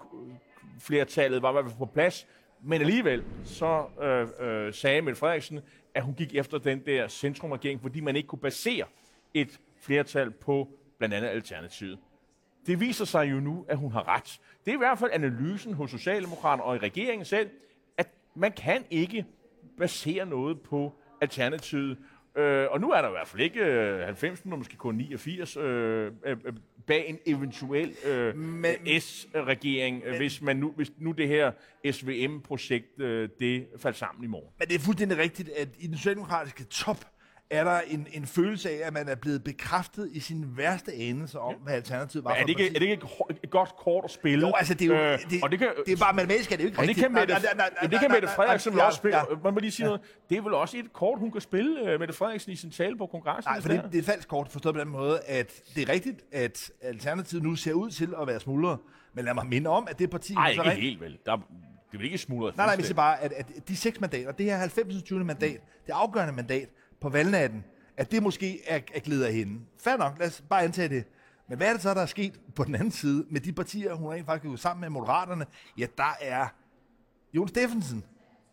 flertallet 0.80 1.42
var 1.42 1.50
i 1.50 1.52
hvert 1.52 1.64
fald 1.64 1.78
på 1.78 1.86
plads, 1.86 2.26
men 2.62 2.80
alligevel 2.80 3.24
så 3.44 3.86
øh, 4.02 4.28
øh, 4.40 4.74
sagde 4.74 5.02
Mette 5.02 5.18
Frederiksen, 5.18 5.60
at 5.94 6.02
hun 6.02 6.14
gik 6.14 6.34
efter 6.34 6.58
den 6.58 6.86
der 6.86 7.08
centrumregering, 7.08 7.82
fordi 7.82 8.00
man 8.00 8.16
ikke 8.16 8.28
kunne 8.28 8.38
basere 8.38 8.84
et 9.34 9.60
flertal 9.80 10.30
på 10.30 10.68
blandt 10.98 11.14
andet 11.14 11.28
Alternativet. 11.28 11.98
Det 12.66 12.80
viser 12.80 13.04
sig 13.04 13.30
jo 13.30 13.40
nu, 13.40 13.64
at 13.68 13.76
hun 13.76 13.92
har 13.92 14.08
ret. 14.08 14.40
Det 14.64 14.70
er 14.70 14.74
i 14.74 14.78
hvert 14.78 14.98
fald 14.98 15.10
analysen 15.12 15.74
hos 15.74 15.90
Socialdemokraterne 15.90 16.62
og 16.62 16.76
i 16.76 16.78
regeringen 16.78 17.24
selv, 17.24 17.50
at 17.98 18.08
man 18.34 18.52
kan 18.52 18.84
ikke 18.90 19.26
basere 19.78 20.26
noget 20.26 20.60
på 20.60 20.92
Alternativet. 21.20 21.98
Øh, 22.36 22.66
og 22.70 22.80
nu 22.80 22.90
er 22.90 23.00
der 23.00 23.08
i 23.08 23.12
hvert 23.12 23.28
fald 23.28 23.42
ikke 23.42 23.60
øh, 23.60 24.04
90, 24.04 24.44
men 24.44 24.58
måske 24.58 24.76
kun 24.76 24.94
89 24.94 25.56
øh, 25.56 26.12
øh, 26.24 26.36
øh, 26.44 26.52
bag 26.86 27.08
en 27.08 27.18
eventuel 27.26 27.94
øh, 28.04 28.36
Men- 28.36 29.00
S-regering, 29.00 30.02
øh, 30.04 30.16
hvis, 30.16 30.42
man 30.42 30.56
nu, 30.56 30.72
hvis 30.76 30.92
nu 30.98 31.12
det 31.12 31.28
her 31.28 31.52
SVM-projekt 31.90 33.00
øh, 33.00 33.28
det 33.40 33.66
faldt 33.78 33.96
sammen 33.98 34.24
i 34.24 34.26
morgen. 34.26 34.48
Men 34.58 34.68
det 34.68 34.74
er 34.74 34.78
fuldstændig 34.78 35.18
rigtigt, 35.18 35.48
at 35.48 35.68
i 35.78 35.86
den 35.86 35.96
socialdemokratiske 35.96 36.64
top 36.64 37.04
er 37.50 37.64
der 37.64 37.80
en, 37.86 38.06
en 38.12 38.26
følelse 38.26 38.70
af, 38.70 38.86
at 38.86 38.92
man 38.92 39.08
er 39.08 39.14
blevet 39.14 39.44
bekræftet 39.44 40.08
i 40.12 40.20
sin 40.20 40.44
værste 40.56 40.92
anelse 40.92 41.40
om, 41.40 41.54
hvad 41.54 41.74
alternativet 41.74 42.24
var 42.24 42.30
Men 42.30 42.36
er 42.36 42.40
for 42.40 42.46
det 42.46 42.60
ikke, 42.60 42.76
er 42.76 42.78
det 42.78 42.82
ikke 42.82 43.06
et, 43.42 43.50
godt 43.50 43.76
kort 43.76 44.04
at 44.04 44.10
spille? 44.10 44.46
Jo, 44.46 44.54
altså 44.54 44.74
det 44.74 44.90
er 44.90 44.96
jo, 44.96 45.12
Øh, 45.12 45.18
det, 45.30 45.42
og 45.42 45.50
det 45.50 45.58
kan, 45.58 45.68
det 45.86 45.92
er 45.92 45.96
bare 45.96 46.12
matematisk, 46.14 46.52
er 46.52 46.56
det 46.56 46.64
jo 46.64 46.66
ikke 46.68 46.78
Og 46.78 46.82
det 46.82 46.88
rigtigt. 46.88 47.04
kan 47.06 47.14
Mette, 47.14 47.34
det 47.90 48.00
kan 48.00 48.10
Mette 48.10 48.28
Frederiksen 48.28 48.74
ja, 48.74 48.84
også 48.84 48.96
spille. 48.96 49.16
ja. 49.16 49.24
Man 49.44 49.54
må 49.54 49.60
lige 49.60 49.70
sige 49.70 49.86
noget. 49.86 50.00
Det 50.30 50.38
er 50.38 50.42
vel 50.42 50.54
også 50.54 50.76
et 50.76 50.92
kort, 50.92 51.18
hun 51.18 51.32
kan 51.32 51.40
spille, 51.40 51.94
uh, 51.94 52.00
Mette 52.00 52.14
Frederiksen, 52.14 52.52
i 52.52 52.56
sin 52.56 52.70
tale 52.70 52.98
på 52.98 53.06
kongressen. 53.06 53.50
Nej, 53.50 53.60
for 53.60 53.68
det, 53.68 53.82
det 53.84 53.94
er 53.94 53.98
et 53.98 54.04
falsk 54.04 54.28
kort, 54.28 54.48
forstået 54.48 54.74
på 54.74 54.80
den 54.80 54.88
måde, 54.88 55.20
at 55.26 55.52
det 55.74 55.88
er 55.88 55.92
rigtigt, 55.92 56.20
at 56.32 56.70
Alternativet 56.82 57.42
nu 57.42 57.54
ser 57.56 57.72
ud 57.72 57.90
til 57.90 58.14
at 58.20 58.26
være 58.26 58.40
smuldret. 58.40 58.78
Men 59.14 59.24
lad 59.24 59.34
mig 59.34 59.46
minde 59.46 59.70
om, 59.70 59.86
at 59.90 59.98
det 59.98 60.10
parti... 60.10 60.34
Nej, 60.34 60.50
ikke 60.50 60.70
helt 60.70 61.00
vel. 61.00 61.18
Der, 61.26 61.36
det 61.36 61.42
er 61.94 61.98
vel 61.98 62.04
ikke 62.04 62.18
smuldret 62.18 62.56
Nej, 62.56 62.66
nej, 62.66 62.76
vi 62.76 62.82
siger 62.82 62.94
bare, 62.94 63.20
at, 63.20 63.32
at 63.32 63.68
de 63.68 63.76
seks 63.76 64.00
mandater, 64.00 64.32
det 64.32 64.46
her 64.46 64.56
90. 64.56 65.02
20. 65.02 65.24
mandat, 65.24 65.60
det 65.86 65.92
afgørende 65.92 66.32
mandat 66.32 66.68
på 67.04 67.08
valgnatten, 67.10 67.64
at 67.96 68.10
det 68.10 68.22
måske 68.22 68.60
er, 68.66 68.80
er 68.94 69.00
glidet 69.00 69.24
af 69.24 69.32
hende. 69.32 69.60
Fair 69.84 69.96
nok, 69.96 70.18
lad 70.18 70.26
os 70.26 70.42
bare 70.50 70.62
antage 70.62 70.88
det. 70.88 71.04
Men 71.48 71.56
hvad 71.58 71.68
er 71.68 71.72
det 71.72 71.82
så, 71.82 71.94
der 71.94 72.00
er 72.00 72.06
sket 72.06 72.40
på 72.56 72.64
den 72.64 72.74
anden 72.74 72.90
side 72.90 73.26
med 73.30 73.40
de 73.40 73.52
partier, 73.52 73.94
hun 73.94 74.12
rent 74.12 74.26
faktisk 74.26 74.48
gået 74.48 74.60
sammen 74.60 74.80
med 74.80 74.88
Moderaterne? 74.88 75.46
Ja, 75.78 75.86
der 75.98 76.16
er 76.20 76.46
Jon 77.34 77.48
Steffensen 77.48 78.04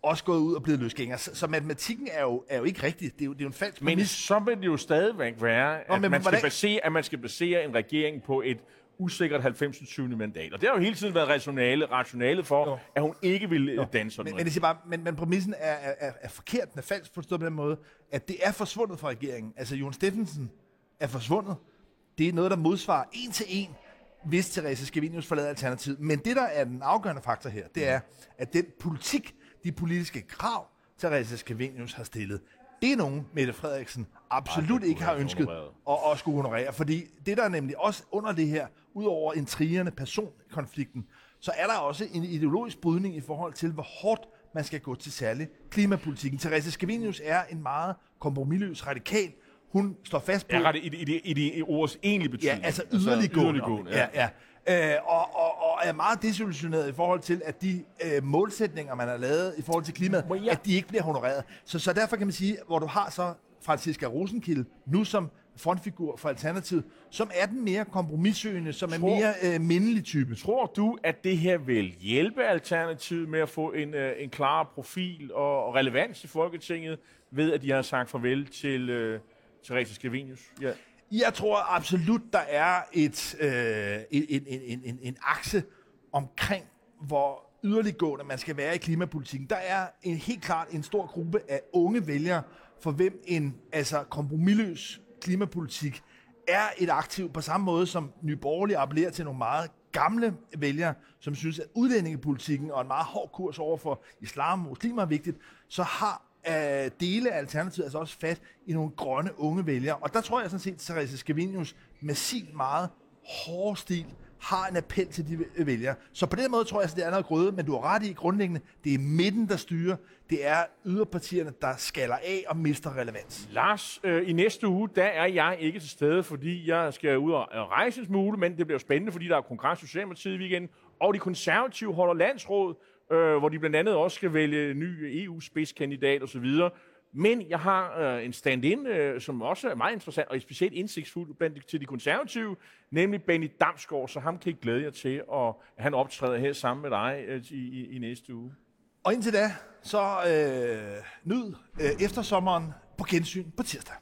også 0.04 0.24
gået 0.24 0.40
ud 0.40 0.54
og 0.54 0.64
blevet 0.64 0.80
løsgænger. 0.80 1.18
Så, 1.18 1.36
så 1.36 1.48
matematikken 1.48 2.08
er 2.12 2.22
jo, 2.22 2.44
er 2.50 2.58
jo 2.58 2.64
ikke 2.64 2.84
rigtig. 2.84 3.14
Det 3.14 3.22
er 3.22 3.26
jo, 3.26 3.34
det 3.34 3.40
er 3.40 3.44
jo 3.44 3.48
en 3.50 3.54
falsk 3.54 3.82
Men 3.82 3.94
præmis. 3.96 4.10
så 4.10 4.40
vil 4.40 4.58
det 4.58 4.66
jo 4.66 4.78
stadigvæk 4.78 5.34
være, 5.42 5.80
at, 5.80 5.90
Nå, 5.90 5.96
men 5.96 6.02
man 6.12 6.22
skal 6.22 6.22
hvordan- 6.22 6.42
basere, 6.42 6.86
at 6.86 6.92
man 6.92 7.04
skal 7.04 7.18
basere 7.20 7.64
en 7.66 7.76
regering 7.76 8.24
på 8.24 8.42
et 8.46 8.58
usikkert 9.02 9.42
90. 9.42 9.78
20. 9.88 10.08
mandat. 10.08 10.54
Og 10.54 10.62
det 10.62 10.70
har 10.70 10.76
jo 10.76 10.82
hele 10.82 10.96
tiden 10.96 11.14
været 11.16 11.28
rationale, 11.28 11.86
rationale 11.86 12.44
for, 12.44 12.70
Jo. 12.70 12.78
at 12.96 13.02
hun 13.02 13.16
ikke 13.22 13.50
ville 13.50 13.88
danne 13.94 14.12
sådan 14.12 14.26
Men, 14.26 14.32
noget. 14.34 14.46
men, 14.46 14.54
det 14.54 14.62
bare, 14.62 14.78
men, 14.88 15.04
men 15.04 15.16
præmissen 15.16 15.54
er, 15.58 15.72
er, 15.72 15.94
er, 16.00 16.12
er 16.22 16.30
forkert, 16.30 16.72
den 16.72 16.80
er 16.80 16.84
falsk 16.84 17.14
forstået 17.14 17.42
på 17.42 17.46
den 17.46 17.54
måde, 17.54 17.78
at 18.12 18.28
det 18.28 18.36
er 18.44 18.52
forsvundet 18.52 19.00
fra 19.00 19.08
regeringen. 19.10 19.54
Altså, 19.58 19.76
Jon 19.76 19.94
Steffensen 19.94 20.52
er 21.00 21.08
forsvundet. 21.08 21.56
Det 22.18 22.30
er 22.30 22.34
noget, 22.34 22.52
der 22.52 22.58
modsvarer 22.58 23.06
en 23.14 23.32
til 23.32 23.46
en, 23.50 23.70
hvis 24.26 24.50
Therese 24.50 24.86
Scavenius 24.86 25.26
forlader 25.26 25.50
Alternativet. 25.50 26.00
Men 26.00 26.20
det, 26.20 26.36
der 26.36 26.42
er 26.42 26.64
den 26.64 26.82
afgørende 26.82 27.22
faktor 27.22 27.50
her, 27.50 27.68
det 27.76 27.88
er, 27.88 28.00
at 28.38 28.54
den 28.54 28.66
politik, 28.80 29.36
de 29.64 29.72
politiske 29.72 30.22
krav, 30.22 30.68
Therese 31.00 31.38
Scavenius 31.38 31.94
har 31.94 32.04
stillet, 32.04 32.42
det 32.82 32.92
er 32.92 32.98
nogen, 32.98 33.28
Mette 33.34 33.54
Frederiksen 33.54 34.08
absolut 34.30 34.68
kunne 34.82 34.88
ikke 34.90 35.04
har 35.04 35.14
ønsket 35.16 35.48
at, 35.90 35.96
at 36.12 36.20
skulle 36.20 36.36
honorere. 36.36 36.74
Fordi 36.74 37.04
det, 37.26 37.38
der 37.38 37.44
er 37.44 37.50
nemlig 37.50 37.80
også 37.80 38.04
under 38.12 38.32
det 38.32 38.48
her, 38.48 38.68
udover 38.94 39.34
intrigerne, 39.34 39.92
personkonflikten, 39.92 41.06
så 41.40 41.52
er 41.58 41.68
der 41.68 41.74
også 41.74 42.06
en 42.14 42.24
ideologisk 42.24 42.82
brydning 42.82 43.16
i 43.16 43.22
forhold 43.22 43.54
til, 43.54 43.72
hvor 43.72 43.84
hårdt 44.02 44.22
man 44.56 44.64
skal 44.64 44.80
gå 44.80 44.96
til 44.96 45.12
særlig 45.12 45.48
klimapolitikken. 45.70 46.40
Therese 46.40 46.72
Scavenius 46.72 47.22
er 47.24 47.44
en 47.50 47.62
meget 47.64 47.96
kompromilløs 48.20 48.88
radikal. 48.88 49.32
Hun 49.72 49.98
står 50.04 50.20
fast 50.20 50.48
på... 50.48 50.56
Ja, 50.56 50.62
ret, 50.62 50.76
i, 50.76 50.80
i, 50.80 51.20
i, 51.24 51.34
det- 51.34 51.52
i 51.58 51.62
ordets 51.62 52.00
egentlige 52.04 52.30
Ja, 52.32 52.36
betydning. 52.38 52.66
altså 52.66 52.84
yderliggående. 52.94 53.60
yderliggående 53.60 53.92
ja. 53.92 53.98
ja, 54.14 54.22
ja. 54.22 54.30
Øh, 54.70 54.76
og, 55.06 55.36
og, 55.36 55.62
og 55.62 55.78
er 55.84 55.94
meget 55.94 56.22
desillusioneret 56.22 56.90
i 56.90 56.94
forhold 56.94 57.20
til, 57.20 57.42
at 57.46 57.62
de 57.62 57.84
øh, 58.06 58.24
målsætninger, 58.24 58.96
man 58.96 59.08
har 59.08 59.18
lavet 59.18 59.54
i 59.58 59.62
forhold 59.62 59.84
til 59.84 59.94
klimaet, 59.94 60.26
jeg- 60.30 60.52
at 60.52 60.66
de 60.66 60.74
ikke 60.76 60.88
bliver 60.88 61.04
honoreret. 61.04 61.44
Så, 61.66 61.80
så 61.80 61.94
derfor 61.94 62.16
kan 62.16 62.28
man 62.28 62.32
sige, 62.34 62.58
hvor 62.68 62.80
du 62.80 62.86
har 62.86 63.10
så 63.10 63.34
Franziska 63.62 64.06
Rosenkilde, 64.06 64.66
nu 64.86 65.04
som 65.04 65.30
frontfigur 65.58 66.18
for 66.18 66.30
Alternativet, 66.30 66.84
som 67.10 67.32
er 67.36 67.46
den 67.46 67.64
mere 67.66 67.86
kompromissøgende, 67.86 68.74
som 68.74 68.90
er 68.94 68.98
Tror- 68.98 69.16
mere 69.16 69.34
øh, 69.56 69.62
mindelig 69.62 70.04
type. 70.04 70.36
Tror 70.36 70.66
du, 70.66 70.98
at 71.04 71.24
det 71.24 71.38
her 71.38 71.58
vil 71.58 71.96
hjælpe 72.00 72.44
Alternativet 72.44 73.30
med 73.30 73.40
at 73.40 73.50
få 73.50 73.72
en, 73.72 73.94
øh, 73.94 74.14
en 74.18 74.30
klar 74.30 74.72
profil 74.76 75.34
og, 75.34 75.66
og 75.66 75.76
relevans 75.76 76.24
i 76.24 76.28
Folketinget, 76.28 77.00
ved 77.32 77.54
at 77.54 77.62
de 77.62 77.72
har 77.72 77.82
sagt 77.82 78.10
farvel 78.10 78.46
til 78.46 78.90
øh, 78.90 79.20
Therese 79.66 79.94
Scavenius? 79.96 80.40
Ja. 80.62 80.72
Jeg 81.12 81.34
tror 81.34 81.76
absolut, 81.76 82.22
der 82.34 82.40
er 82.40 82.82
et, 82.94 83.36
øh, 83.40 84.00
en, 84.12 84.26
en, 84.30 84.44
en, 84.48 84.82
en, 84.84 85.00
en 85.02 85.18
akse 85.22 85.64
omkring, 86.12 86.66
hvor 87.02 87.52
yderliggående 87.64 88.26
man 88.26 88.38
skal 88.38 88.58
være 88.58 88.76
i 88.76 88.78
klimapolitikken. 88.78 89.50
Der 89.50 89.56
er 89.56 89.88
en, 90.04 90.18
helt 90.18 90.42
klart 90.42 90.68
en 90.72 90.84
stor 90.84 91.06
gruppe 91.06 91.42
af 91.50 91.62
unge 91.74 92.08
vælgere, 92.08 92.44
for 92.82 92.92
hvem 92.92 93.22
en 93.26 93.56
altså 93.72 94.04
kompromilløs 94.04 95.02
klimapolitik 95.22 96.04
er 96.48 96.64
et 96.78 96.90
aktiv 96.90 97.32
på 97.34 97.42
samme 97.42 97.66
måde, 97.66 97.88
som 97.88 98.12
Nye 98.22 98.36
Borgerlige 98.36 98.78
appellerer 98.78 99.12
til 99.12 99.26
nogle 99.26 99.38
meget 99.38 99.72
gamle 99.92 100.34
vælgere, 100.58 100.94
som 101.20 101.36
synes, 101.36 101.60
at 101.60 101.66
udlændingepolitikken 101.74 102.72
og 102.72 102.82
en 102.82 102.88
meget 102.88 103.06
hård 103.06 103.32
kurs 103.34 103.60
over 103.60 103.78
for 103.78 104.04
islam 104.22 104.62
og 104.62 104.70
muslimer 104.70 105.02
er 105.02 105.06
vigtigt, 105.06 105.38
så 105.68 105.84
har 105.84 106.31
øh, 106.48 106.92
dele 107.00 107.32
af 107.32 107.38
Alternativet 107.38 107.86
altså 107.86 107.98
også 107.98 108.18
fat 108.20 108.42
i 108.68 108.74
nogle 108.74 108.92
grønne 108.98 109.40
unge 109.40 109.66
vælgere. 109.66 109.96
Og 109.96 110.14
der 110.14 110.22
tror 110.22 110.42
jeg 110.42 110.50
sådan 110.50 110.60
set, 110.60 110.74
at 110.74 110.80
Therese 110.80 111.18
Scavenius 111.18 111.76
med 112.02 112.16
sin 112.16 112.48
meget 112.56 112.90
hårde 113.24 113.80
stil 113.80 114.06
har 114.42 114.68
en 114.68 114.78
appel 114.78 115.08
til 115.08 115.28
de 115.28 115.66
vælgere. 115.66 115.96
Så 116.14 116.26
på 116.26 116.36
den 116.36 116.52
måde 116.52 116.66
tror 116.66 116.82
jeg, 116.82 116.90
at 116.90 116.96
det 116.96 117.06
er 117.06 117.10
noget 117.10 117.26
grøde, 117.26 117.52
men 117.52 117.66
du 117.66 117.72
har 117.72 117.96
ret 117.96 118.04
i 118.04 118.14
grundlæggende, 118.14 118.62
det 118.84 118.94
er 118.94 119.00
midten, 119.00 119.50
der 119.50 119.56
styrer. 119.56 119.96
Det 120.30 120.48
er 120.48 120.64
yderpartierne, 120.86 121.54
der 121.62 121.76
skaller 121.78 122.16
af 122.16 122.44
og 122.48 122.58
mister 122.58 122.98
relevans. 122.98 123.48
Lars, 123.52 124.00
øh, 124.04 124.30
i 124.30 124.34
næste 124.34 124.68
uge, 124.68 124.90
der 124.96 125.04
er 125.04 125.26
jeg 125.26 125.58
ikke 125.60 125.80
til 125.80 125.90
stede, 125.90 126.24
fordi 126.24 126.70
jeg 126.70 126.94
skal 126.94 127.18
ud 127.18 127.32
og 127.32 127.48
øh, 127.54 127.60
rejse 127.60 128.00
en 128.00 128.06
smule, 128.06 128.38
men 128.38 128.58
det 128.58 128.68
bliver 128.68 128.80
spændende, 128.80 129.12
fordi 129.12 129.28
der 129.28 129.38
er 129.38 129.42
kongres 129.42 129.84
i 129.84 129.86
Socialdemokratiet 129.86 130.34
i 130.34 130.38
weekenden, 130.38 130.70
og 131.00 131.14
de 131.14 131.20
konservative 131.20 131.94
holder 131.94 132.14
landsråd, 132.14 132.76
øh, 133.12 133.38
hvor 133.38 133.50
de 133.50 133.60
blandt 133.60 133.76
andet 133.76 133.96
også 133.96 134.16
skal 134.16 134.34
vælge 134.34 134.74
ny 134.74 135.24
EU-spidskandidat 135.24 136.24
osv., 136.24 136.46
men 137.14 137.50
jeg 137.50 137.60
har 137.60 138.00
øh, 138.00 138.26
en 138.26 138.34
stand-in, 138.34 138.88
øh, 138.88 139.22
som 139.22 139.42
også 139.42 139.70
er 139.70 139.76
meget 139.76 139.94
interessant 139.94 140.30
og 140.30 140.42
specielt 140.42 140.74
indsigtsfuld 140.74 141.36
blandt 141.36 141.68
til 141.68 141.82
de 141.82 141.86
konservative, 141.86 142.56
nemlig 142.92 143.24
Benny 143.24 143.52
Damsgaard, 143.62 144.08
så 144.08 144.20
ham 144.20 144.38
kan 144.38 144.52
I 144.52 144.56
glæde 144.62 144.84
jer 144.84 144.90
til, 144.90 145.22
at 145.34 145.54
han 145.78 145.94
optræder 145.94 146.38
her 146.38 146.54
sammen 146.54 146.82
med 146.82 146.90
dig 146.90 147.24
øh, 147.28 147.44
i, 147.50 147.56
i, 147.56 147.96
i 147.96 148.00
næste 148.00 148.36
uge. 148.36 148.54
Og 149.04 149.14
indtil 149.14 149.34
da, 149.34 149.52
så 149.82 150.02
øh, 150.02 151.04
nyd 151.24 151.54
øh, 151.82 152.06
eftersommeren 152.06 152.74
på 152.98 153.06
gensyn 153.10 153.52
på 153.58 153.64
tirsdag. 153.64 153.96